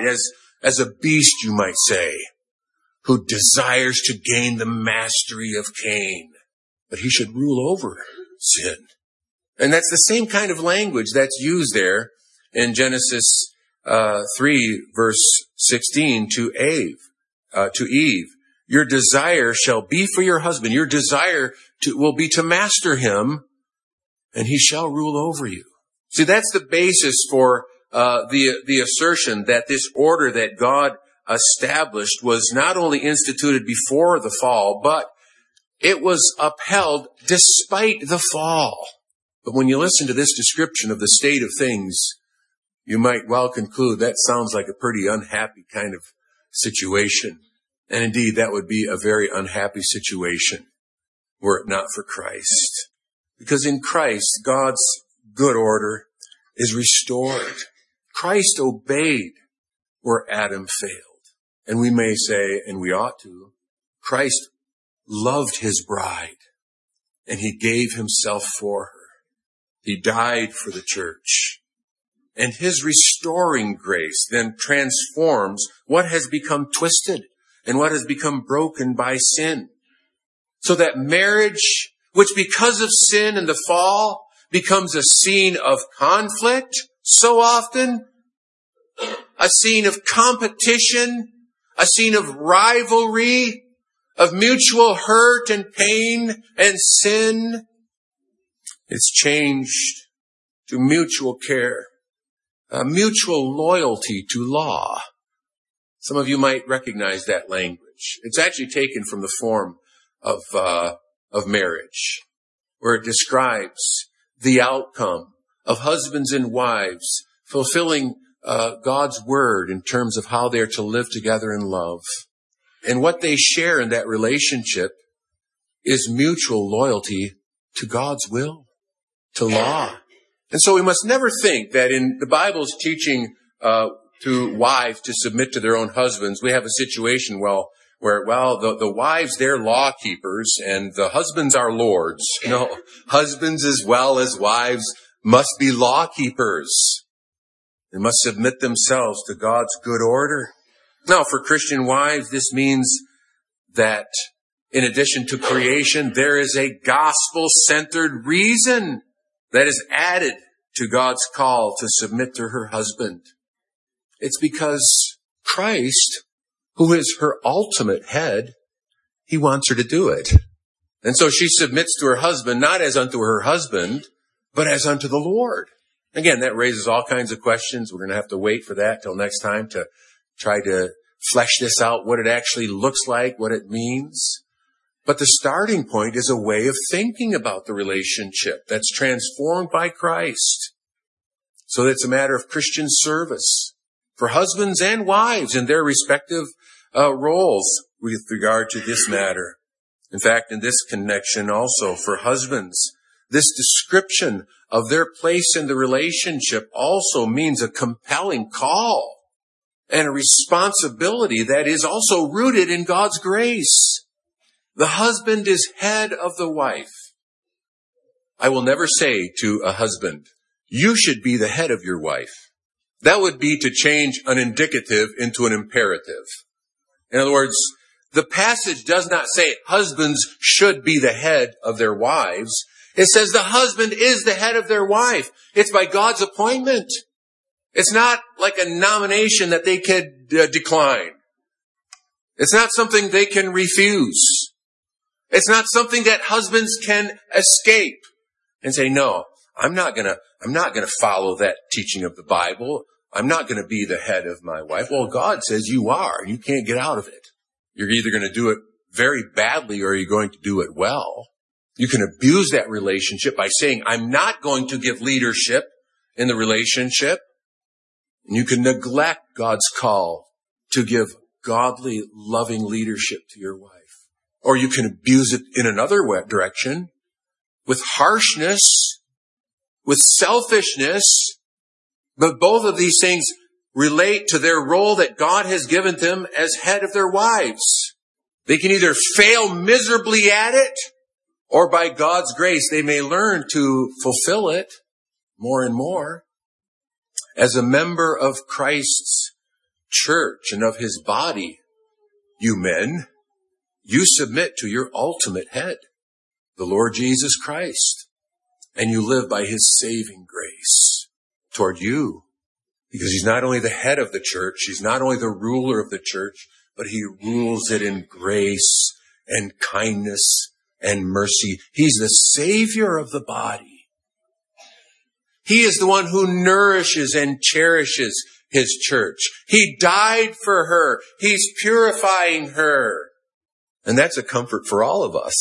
as, 0.08 0.24
as 0.64 0.80
a 0.80 0.92
beast, 1.02 1.44
you 1.44 1.54
might 1.54 1.76
say, 1.90 2.16
who 3.04 3.26
desires 3.26 4.00
to 4.06 4.18
gain 4.18 4.60
the 4.60 4.66
mastery 4.66 5.56
of 5.60 5.66
Cain, 5.84 6.32
but 6.90 7.00
he 7.00 7.10
should 7.10 7.36
rule 7.36 7.70
over 7.70 8.02
sin. 8.40 8.78
And 9.60 9.74
that's 9.74 9.92
the 9.92 9.98
same 9.98 10.26
kind 10.26 10.54
of 10.54 10.62
language 10.62 11.08
that's 11.14 11.38
used 11.42 11.74
there 11.76 12.12
in 12.54 12.74
Genesis 12.74 13.54
uh, 13.86 14.22
3 14.38 14.88
verse 14.96 15.22
16 15.58 16.30
to 16.36 16.52
Eve, 16.60 16.98
uh, 17.54 17.70
to 17.74 17.86
Eve. 17.86 18.28
Your 18.68 18.86
desire 18.86 19.54
shall 19.54 19.82
be 19.82 20.08
for 20.16 20.22
your 20.22 20.40
husband. 20.40 20.74
Your 20.74 20.86
desire 20.86 21.54
to, 21.82 21.98
will 21.98 22.16
be 22.16 22.30
to 22.30 22.44
master 22.44 22.96
him 22.96 23.44
and 24.34 24.48
he 24.48 24.58
shall 24.58 24.88
rule 24.88 25.18
over 25.18 25.46
you. 25.46 25.66
See, 26.10 26.24
that's 26.24 26.52
the 26.54 26.66
basis 26.70 27.16
for 27.30 27.66
uh, 27.92 28.26
the 28.30 28.62
the 28.66 28.80
assertion 28.80 29.46
that 29.48 29.68
this 29.68 29.90
order 29.96 30.32
that 30.32 30.58
God 30.58 30.94
established 31.30 32.24
was 32.24 32.52
not 32.54 32.78
only 32.78 33.00
instituted 33.00 33.66
before 33.66 34.20
the 34.20 34.36
fall, 34.42 34.80
but 34.84 35.08
it 35.80 36.02
was 36.02 36.36
upheld 36.40 37.08
despite 37.28 38.08
the 38.08 38.22
fall. 38.32 38.88
But 39.44 39.56
when 39.56 39.68
you 39.68 39.80
listen 39.80 40.08
to 40.08 40.14
this 40.14 40.36
description 40.36 40.92
of 40.92 41.00
the 41.00 41.08
state 41.08 41.42
of 41.42 41.50
things, 41.58 41.98
you 42.86 42.98
might 42.98 43.28
well 43.28 43.50
conclude 43.50 44.00
that 44.00 44.16
sounds 44.18 44.54
like 44.54 44.68
a 44.68 44.74
pretty 44.74 45.08
unhappy 45.08 45.66
kind 45.72 45.94
of 45.94 46.04
situation. 46.52 47.40
And 47.90 48.04
indeed, 48.04 48.36
that 48.36 48.52
would 48.52 48.68
be 48.68 48.88
a 48.90 48.98
very 48.98 49.30
unhappy 49.34 49.82
situation 49.82 50.68
were 51.40 51.60
it 51.60 51.68
not 51.68 51.86
for 51.94 52.04
Christ. 52.04 52.90
Because 53.38 53.66
in 53.66 53.82
Christ, 53.82 54.42
God's 54.46 54.82
good 55.34 55.56
order 55.56 56.06
is 56.56 56.76
restored. 56.76 57.56
Christ 58.14 58.60
obeyed 58.60 59.34
where 60.02 60.26
Adam 60.30 60.68
failed. 60.80 61.02
And 61.68 61.80
we 61.80 61.90
may 61.90 62.16
say, 62.16 62.62
and 62.66 62.80
we 62.80 62.92
ought 62.92 63.20
to, 63.20 63.54
Christ 64.02 64.50
loved 65.08 65.58
his 65.58 65.84
bride 65.86 66.38
and 67.28 67.40
he 67.40 67.56
gave 67.56 67.94
himself 67.94 68.46
for 68.60 68.86
her. 68.86 69.02
He 69.82 70.00
died 70.00 70.54
for 70.54 70.72
the 70.72 70.84
church. 70.86 71.61
And 72.36 72.54
his 72.54 72.84
restoring 72.84 73.76
grace 73.76 74.28
then 74.32 74.56
transforms 74.58 75.66
what 75.86 76.06
has 76.06 76.28
become 76.28 76.68
twisted 76.74 77.24
and 77.66 77.78
what 77.78 77.92
has 77.92 78.06
become 78.06 78.42
broken 78.42 78.94
by 78.94 79.18
sin. 79.18 79.70
So 80.60 80.76
that 80.76 80.98
marriage, 80.98 81.94
which 82.14 82.30
because 82.36 82.82
of 82.82 82.90
sin 82.92 83.38
and 83.38 83.48
the 83.48 83.62
fall 83.68 84.26
becomes 84.50 84.96
a 84.96 85.04
scene 85.04 85.58
of 85.58 85.80
conflict 85.98 86.76
so 87.02 87.40
often, 87.40 88.06
a 89.40 89.50
scene 89.50 89.86
of 89.86 90.06
competition, 90.06 91.28
a 91.78 91.86
scene 91.86 92.16
of 92.16 92.36
rivalry, 92.36 93.64
of 94.18 94.34
mutual 94.34 94.96
hurt 94.96 95.50
and 95.50 95.66
pain 95.74 96.44
and 96.58 96.76
sin. 96.80 97.66
It's 98.88 99.12
changed 99.12 100.08
to 100.68 100.80
mutual 100.80 101.36
care 101.36 101.88
mutual 102.86 103.56
loyalty 103.56 104.26
to 104.32 104.40
law. 104.40 105.02
Some 106.00 106.18
of 106.18 106.28
you 106.28 106.38
might 106.38 106.68
recognize 106.68 107.26
that 107.26 107.50
language. 107.50 108.20
It's 108.24 108.40
actually 108.40 108.70
taken 108.70 109.04
from 109.04 109.22
the 109.22 109.32
form 109.40 109.78
of 110.22 110.42
uh, 110.54 110.96
of 111.32 111.48
marriage, 111.48 112.22
where 112.80 112.96
it 112.96 113.04
describes 113.04 114.10
the 114.40 114.60
outcome 114.62 115.34
of 115.66 115.80
husbands 115.80 116.32
and 116.32 116.52
wives 116.52 117.24
fulfilling 117.46 118.16
uh, 118.44 118.76
God's 118.84 119.22
word 119.26 119.70
in 119.70 119.82
terms 119.82 120.18
of 120.18 120.26
how 120.26 120.50
they're 120.50 120.68
to 120.68 120.82
live 120.82 121.08
together 121.12 121.52
in 121.52 121.62
love, 121.62 122.02
and 122.88 123.02
what 123.02 123.22
they 123.22 123.36
share 123.36 123.80
in 123.80 123.90
that 123.90 124.08
relationship 124.08 124.92
is 125.84 126.10
mutual 126.10 126.70
loyalty 126.70 127.34
to 127.76 127.86
God's 127.86 128.28
will, 128.30 128.66
to 129.36 129.46
law. 129.46 129.98
And 130.52 130.62
so 130.62 130.76
we 130.76 130.82
must 130.82 131.06
never 131.06 131.30
think 131.42 131.72
that 131.72 131.92
in 131.92 132.18
the 132.20 132.26
Bible's 132.26 132.76
teaching 132.80 133.36
uh, 133.62 133.90
to 134.24 134.56
wives 134.56 135.02
to 135.02 135.14
submit 135.16 135.52
to 135.54 135.60
their 135.60 135.78
own 135.78 135.90
husbands, 135.90 136.42
we 136.44 136.52
have 136.52 136.66
a 136.66 136.70
situation 136.70 137.40
well 137.40 137.70
where 138.00 138.26
well 138.26 138.60
the, 138.60 138.76
the 138.76 138.92
wives 138.92 139.38
they're 139.38 139.60
law 139.60 139.92
keepers 140.02 140.52
and 140.66 140.94
the 140.96 141.10
husbands 141.10 141.56
are 141.56 141.72
lords. 141.72 142.24
No, 142.46 142.76
husbands 143.08 143.64
as 143.64 143.84
well 143.86 144.20
as 144.20 144.38
wives 144.38 144.84
must 145.24 145.56
be 145.60 145.72
law 145.72 146.08
keepers. 146.08 147.06
They 147.94 148.00
must 148.00 148.18
submit 148.22 148.60
themselves 148.60 149.24
to 149.28 149.36
God's 149.36 149.78
good 149.84 150.02
order. 150.02 150.50
Now, 151.08 151.24
for 151.24 151.42
Christian 151.42 151.86
wives, 151.86 152.30
this 152.30 152.52
means 152.54 152.92
that 153.74 154.08
in 154.72 154.84
addition 154.84 155.28
to 155.28 155.38
creation, 155.38 156.14
there 156.16 156.38
is 156.38 156.56
a 156.56 156.80
gospel 156.84 157.48
centered 157.68 158.26
reason 158.26 159.02
that 159.52 159.68
is 159.68 159.84
added 159.90 160.34
to 160.76 160.88
God's 160.88 161.28
call 161.36 161.76
to 161.80 161.88
submit 161.90 162.34
to 162.36 162.50
her 162.50 162.68
husband. 162.68 163.22
It's 164.20 164.40
because 164.40 165.18
Christ, 165.46 166.24
who 166.76 166.94
is 166.94 167.18
her 167.20 167.38
ultimate 167.44 168.08
head, 168.08 168.54
he 169.26 169.38
wants 169.38 169.70
her 169.70 169.76
to 169.76 169.84
do 169.84 170.10
it. 170.10 170.34
And 171.04 171.18
so 171.18 171.30
she 171.30 171.48
submits 171.48 171.98
to 172.00 172.06
her 172.06 172.18
husband, 172.18 172.62
not 172.62 172.82
as 172.82 172.96
unto 172.96 173.20
her 173.20 173.42
husband, 173.42 174.06
but 174.54 174.68
as 174.68 174.86
unto 174.86 175.08
the 175.08 175.18
Lord. 175.18 175.70
Again, 176.14 176.42
that 176.42 176.56
raises 176.56 176.88
all 176.88 177.04
kinds 177.04 177.32
of 177.32 177.42
questions. 177.42 177.92
We're 177.92 178.00
going 178.00 178.10
to 178.10 178.16
have 178.16 178.28
to 178.28 178.38
wait 178.38 178.64
for 178.64 178.76
that 178.76 179.02
till 179.02 179.16
next 179.16 179.40
time 179.40 179.68
to 179.70 179.88
try 180.38 180.62
to 180.62 180.90
flesh 181.32 181.58
this 181.60 181.82
out, 181.82 182.06
what 182.06 182.20
it 182.20 182.28
actually 182.28 182.68
looks 182.68 183.08
like, 183.08 183.40
what 183.40 183.52
it 183.52 183.68
means. 183.68 184.41
But 185.12 185.20
the 185.20 185.38
starting 185.42 185.84
point 185.84 186.16
is 186.16 186.30
a 186.30 186.42
way 186.42 186.68
of 186.68 186.76
thinking 186.90 187.36
about 187.36 187.66
the 187.66 187.74
relationship 187.74 188.66
that's 188.70 188.90
transformed 188.90 189.70
by 189.70 189.90
Christ. 189.90 190.72
So 191.66 191.86
it's 191.86 192.06
a 192.06 192.08
matter 192.08 192.34
of 192.34 192.48
Christian 192.48 192.86
service 192.88 193.76
for 194.16 194.30
husbands 194.30 194.82
and 194.82 195.06
wives 195.06 195.54
in 195.54 195.66
their 195.66 195.84
respective 195.84 196.46
uh, 196.96 197.14
roles 197.14 197.90
with 198.00 198.22
regard 198.32 198.70
to 198.70 198.80
this 198.80 199.10
matter. 199.10 199.58
In 200.14 200.22
fact, 200.22 200.50
in 200.50 200.62
this 200.62 200.82
connection 200.90 201.50
also 201.50 201.96
for 201.96 202.16
husbands, 202.16 202.94
this 203.30 203.52
description 203.52 204.48
of 204.70 204.88
their 204.88 205.08
place 205.20 205.58
in 205.58 205.68
the 205.68 205.76
relationship 205.76 206.70
also 206.74 207.26
means 207.26 207.62
a 207.62 207.68
compelling 207.68 208.50
call 208.50 209.26
and 209.90 210.08
a 210.08 210.12
responsibility 210.12 211.44
that 211.44 211.68
is 211.68 211.84
also 211.84 212.30
rooted 212.30 212.70
in 212.70 212.86
God's 212.86 213.20
grace. 213.20 214.01
The 214.82 214.98
husband 214.98 215.48
is 215.48 215.72
head 215.78 216.12
of 216.12 216.38
the 216.38 216.50
wife. 216.50 216.90
I 218.40 218.50
will 218.50 218.64
never 218.64 218.88
say 218.88 219.32
to 219.42 219.62
a 219.64 219.74
husband, 219.74 220.26
you 220.70 220.98
should 220.98 221.22
be 221.22 221.38
the 221.38 221.50
head 221.50 221.70
of 221.70 221.84
your 221.84 222.00
wife. 222.00 222.50
That 223.02 223.22
would 223.22 223.38
be 223.38 223.60
to 223.60 223.70
change 223.70 224.20
an 224.26 224.40
indicative 224.40 225.10
into 225.20 225.46
an 225.46 225.54
imperative. 225.54 226.26
In 227.12 227.20
other 227.20 227.32
words, 227.32 227.56
the 228.14 228.26
passage 228.26 228.84
does 228.84 229.08
not 229.08 229.26
say 229.36 229.58
husbands 229.68 230.26
should 230.40 230.84
be 230.84 230.98
the 230.98 231.14
head 231.14 231.52
of 231.64 231.78
their 231.78 231.94
wives. 231.94 232.66
It 232.96 233.06
says 233.06 233.30
the 233.30 233.44
husband 233.54 233.94
is 233.94 234.24
the 234.24 234.34
head 234.34 234.56
of 234.56 234.68
their 234.68 234.84
wife. 234.84 235.30
It's 235.54 235.72
by 235.72 235.86
God's 235.86 236.24
appointment. 236.24 236.92
It's 237.76 237.94
not 237.94 238.22
like 238.40 238.58
a 238.58 238.68
nomination 238.68 239.52
that 239.52 239.64
they 239.64 239.78
could 239.78 240.34
uh, 240.34 240.48
decline. 240.48 241.12
It's 242.38 242.56
not 242.56 242.74
something 242.74 243.10
they 243.10 243.28
can 243.28 243.54
refuse. 243.54 244.41
It's 245.32 245.50
not 245.50 245.66
something 245.74 246.04
that 246.04 246.22
husbands 246.22 246.78
can 246.86 247.18
escape 247.34 248.02
and 248.64 248.74
say, 248.74 248.90
no, 248.90 249.26
I'm 249.58 249.74
not 249.74 249.96
gonna, 249.96 250.18
I'm 250.44 250.54
not 250.54 250.74
gonna 250.74 250.88
follow 251.00 251.36
that 251.38 251.58
teaching 251.72 252.04
of 252.04 252.16
the 252.16 252.24
Bible. 252.24 252.84
I'm 253.14 253.28
not 253.28 253.48
gonna 253.48 253.68
be 253.68 253.86
the 253.86 253.98
head 253.98 254.28
of 254.28 254.44
my 254.44 254.62
wife. 254.62 254.88
Well, 254.92 255.08
God 255.08 255.42
says 255.44 255.68
you 255.68 255.90
are, 255.90 256.26
you 256.26 256.38
can't 256.38 256.68
get 256.68 256.78
out 256.78 256.98
of 256.98 257.08
it. 257.08 257.28
You're 257.74 257.90
either 257.90 258.12
gonna 258.12 258.32
do 258.32 258.50
it 258.50 258.60
very 258.92 259.24
badly 259.36 259.82
or 259.82 259.94
you're 259.94 260.10
going 260.10 260.30
to 260.30 260.40
do 260.42 260.62
it 260.62 260.76
well? 260.76 261.28
You 261.78 261.88
can 261.88 262.02
abuse 262.02 262.50
that 262.52 262.70
relationship 262.70 263.36
by 263.36 263.48
saying, 263.48 263.84
I'm 263.86 264.10
not 264.10 264.42
going 264.42 264.68
to 264.70 264.78
give 264.78 265.02
leadership 265.02 265.66
in 266.16 266.28
the 266.28 266.36
relationship. 266.36 267.20
And 268.28 268.38
you 268.38 268.46
can 268.46 268.62
neglect 268.62 269.36
God's 269.36 269.68
call 269.80 270.28
to 270.74 270.86
give 270.86 271.08
godly, 271.44 272.04
loving 272.14 272.66
leadership 272.66 273.22
to 273.32 273.40
your 273.40 273.58
wife. 273.58 273.72
Or 274.42 274.58
you 274.58 274.70
can 274.70 274.86
abuse 274.86 275.34
it 275.34 275.42
in 275.56 275.68
another 275.68 276.02
direction 276.28 276.90
with 277.68 277.82
harshness, 277.96 278.62
with 279.86 280.00
selfishness. 280.00 281.04
But 282.18 282.40
both 282.40 282.66
of 282.66 282.78
these 282.78 282.98
things 283.00 283.26
relate 283.74 284.28
to 284.28 284.40
their 284.40 284.60
role 284.60 284.96
that 284.96 285.18
God 285.18 285.46
has 285.46 285.66
given 285.66 285.98
them 285.98 286.28
as 286.38 286.56
head 286.64 286.84
of 286.84 286.94
their 286.94 287.10
wives. 287.10 287.96
They 288.46 288.58
can 288.58 288.72
either 288.72 288.94
fail 289.16 289.54
miserably 289.54 290.32
at 290.32 290.56
it 290.56 290.78
or 291.52 291.70
by 291.70 291.90
God's 291.90 292.34
grace, 292.34 292.70
they 292.72 292.82
may 292.82 293.02
learn 293.02 293.44
to 293.52 293.92
fulfill 294.02 294.50
it 294.50 294.74
more 295.38 295.64
and 295.64 295.76
more. 295.76 296.24
As 297.36 297.56
a 297.56 297.62
member 297.62 298.18
of 298.18 298.48
Christ's 298.48 299.34
church 299.90 300.52
and 300.52 300.64
of 300.64 300.78
his 300.78 301.04
body, 301.06 301.60
you 302.40 302.56
men, 302.58 303.08
you 303.84 304.04
submit 304.06 304.58
to 304.58 304.68
your 304.68 304.90
ultimate 304.94 305.50
head, 305.52 305.78
the 306.58 306.66
Lord 306.66 306.94
Jesus 306.94 307.36
Christ, 307.36 308.08
and 308.76 308.90
you 308.90 309.06
live 309.06 309.30
by 309.30 309.46
his 309.46 309.78
saving 309.80 310.26
grace 310.28 311.08
toward 311.54 311.80
you. 311.80 312.24
Because 312.92 313.12
he's 313.12 313.24
not 313.24 313.44
only 313.44 313.60
the 313.60 313.70
head 313.70 314.00
of 314.00 314.12
the 314.12 314.24
church, 314.24 314.64
he's 314.68 314.82
not 314.82 315.02
only 315.02 315.18
the 315.18 315.30
ruler 315.30 315.80
of 315.80 315.90
the 315.90 316.02
church, 316.04 316.48
but 316.76 316.88
he 316.88 317.04
rules 317.24 317.72
it 317.72 317.82
in 317.82 318.06
grace 318.10 318.94
and 319.28 319.58
kindness 319.60 320.54
and 320.82 321.06
mercy. 321.06 321.60
He's 321.74 321.98
the 322.00 322.08
savior 322.08 322.98
of 322.98 323.12
the 323.12 323.22
body. 323.22 323.88
He 325.46 325.62
is 325.62 325.78
the 325.78 325.88
one 325.88 326.08
who 326.08 326.44
nourishes 326.44 327.16
and 327.16 327.42
cherishes 327.42 328.14
his 328.50 328.70
church. 328.82 329.20
He 329.48 329.78
died 329.80 330.36
for 330.44 330.66
her. 330.66 331.02
He's 331.20 331.54
purifying 331.62 332.50
her. 332.50 333.11
And 333.86 333.98
that's 333.98 334.18
a 334.18 334.24
comfort 334.24 334.66
for 334.68 334.84
all 334.84 335.04
of 335.04 335.16
us. 335.16 335.36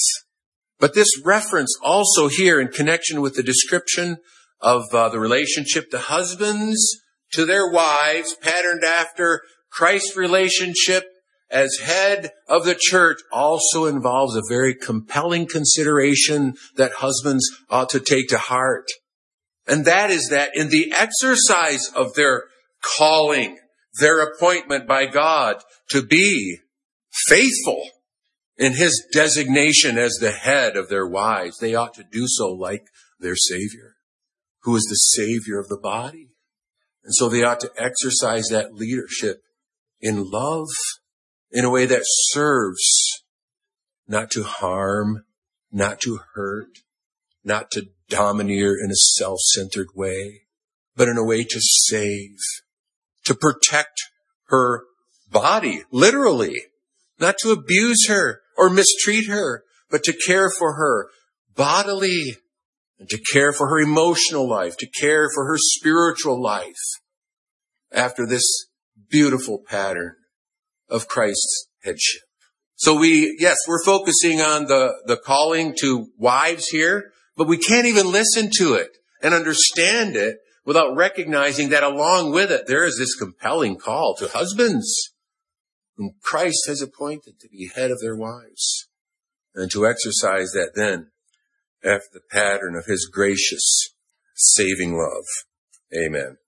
But 0.79 0.95
this 0.95 1.09
reference 1.25 1.77
also 1.83 2.29
here 2.29 2.61
in 2.61 2.69
connection 2.69 3.21
with 3.21 3.35
the 3.35 3.43
description 3.43 4.17
of 4.61 4.95
uh, 4.95 5.11
the 5.11 5.21
relationship 5.21 5.91
to 5.91 5.99
husbands 5.99 7.01
to 7.33 7.45
their 7.45 7.71
wives, 7.71 8.35
patterned 8.35 8.83
after 8.85 9.43
Christ's 9.71 10.17
relationship 10.17 11.05
as 11.51 11.79
head 11.83 12.31
of 12.49 12.65
the 12.65 12.79
church 12.79 13.19
also 13.33 13.87
involves 13.87 14.37
a 14.37 14.43
very 14.49 14.75
compelling 14.75 15.47
consideration 15.47 16.55
that 16.77 16.93
husbands 16.99 17.45
ought 17.69 17.89
to 17.91 18.01
take 18.01 18.29
to 18.29 18.39
heart. 18.39 18.87
And 19.67 19.85
that 19.85 20.11
is 20.11 20.29
that 20.31 20.51
in 20.55 20.69
the 20.69 20.93
exercise 20.93 21.91
of 21.95 22.15
their 22.15 22.45
calling, 22.83 23.59
their 24.01 24.21
appointment 24.21 24.87
by 24.87 25.07
God 25.07 25.57
to 25.91 26.03
be 26.03 26.59
faithful 27.29 27.83
in 28.61 28.75
his 28.75 29.07
designation 29.11 29.97
as 29.97 30.19
the 30.21 30.33
head 30.33 30.77
of 30.77 30.91
their 30.91 31.07
wives, 31.07 31.57
they 31.59 31.75
ought 31.75 31.95
to 31.95 32.05
do 32.05 32.27
so 32.27 32.53
like 32.53 32.85
their 33.19 33.35
Savior, 33.35 33.95
who 34.65 34.77
is 34.77 34.83
the 34.83 34.97
Savior 34.97 35.59
of 35.59 35.69
the 35.69 35.81
body. 35.83 36.29
And 37.03 37.15
so 37.15 37.31
they 37.31 37.43
ought 37.43 37.61
to 37.61 37.73
exercise 37.79 38.49
that 38.49 38.75
leadership 38.75 39.39
in 39.99 40.31
love 40.31 40.69
in 41.51 41.65
a 41.65 41.71
way 41.71 41.87
that 41.87 42.03
serves, 42.05 43.23
not 44.07 44.31
to 44.33 44.43
harm, 44.43 45.25
not 45.73 45.99
to 46.01 46.21
hurt, 46.35 46.81
not 47.43 47.71
to 47.71 47.87
domineer 48.11 48.77
in 48.79 48.91
a 48.91 48.95
self-centered 48.95 49.89
way, 49.95 50.43
but 50.95 51.09
in 51.09 51.17
a 51.17 51.25
way 51.25 51.45
to 51.45 51.61
save, 51.61 52.37
to 53.25 53.35
protect 53.35 54.03
her 54.49 54.83
body, 55.31 55.85
literally, 55.91 56.61
not 57.19 57.37
to 57.39 57.53
abuse 57.53 58.07
her 58.07 58.40
or 58.61 58.69
mistreat 58.69 59.27
her, 59.29 59.65
but 59.91 60.03
to 60.05 60.13
care 60.13 60.51
for 60.51 60.75
her 60.75 61.09
bodily 61.57 62.37
and 62.99 63.09
to 63.09 63.19
care 63.33 63.55
for 63.55 63.69
her 63.69 63.81
emotional 63.81 64.47
life, 64.47 64.77
to 64.77 64.87
care 64.87 65.29
for 65.35 65.47
her 65.47 65.57
spiritual 65.57 66.41
life 66.41 66.75
after 67.91 68.27
this 68.27 68.45
beautiful 69.09 69.59
pattern 69.67 70.15
of 70.91 71.09
Christ's 71.09 71.69
headship. 71.83 72.21
So 72.77 72.99
we, 72.99 73.37
yes, 73.39 73.57
we're 73.67 73.83
focusing 73.83 74.43
on 74.43 74.67
the, 74.67 74.93
the 75.07 75.17
calling 75.17 75.75
to 75.81 76.09
wives 76.19 76.67
here, 76.67 77.13
but 77.37 77.49
we 77.49 77.57
can't 77.57 77.87
even 77.87 78.13
listen 78.13 78.51
to 78.59 78.75
it 78.75 78.91
and 79.23 79.33
understand 79.33 80.17
it 80.17 80.37
without 80.67 80.95
recognizing 80.95 81.71
that 81.71 81.83
along 81.83 82.33
with 82.33 82.51
it, 82.51 82.67
there 82.67 82.85
is 82.85 82.99
this 82.99 83.15
compelling 83.17 83.79
call 83.79 84.15
to 84.17 84.29
husbands 84.29 85.10
whom 86.01 86.15
Christ 86.23 86.65
has 86.67 86.81
appointed 86.81 87.39
to 87.39 87.49
be 87.51 87.71
head 87.75 87.91
of 87.91 88.01
their 88.01 88.17
wives 88.17 88.89
and 89.55 89.71
to 89.71 89.87
exercise 89.87 90.53
that 90.53 90.73
then 90.75 91.11
after 91.85 92.09
the 92.15 92.23
pattern 92.31 92.75
of 92.75 92.87
his 92.87 93.07
gracious 93.13 93.91
saving 94.35 94.97
love. 94.97 95.27
Amen. 95.95 96.39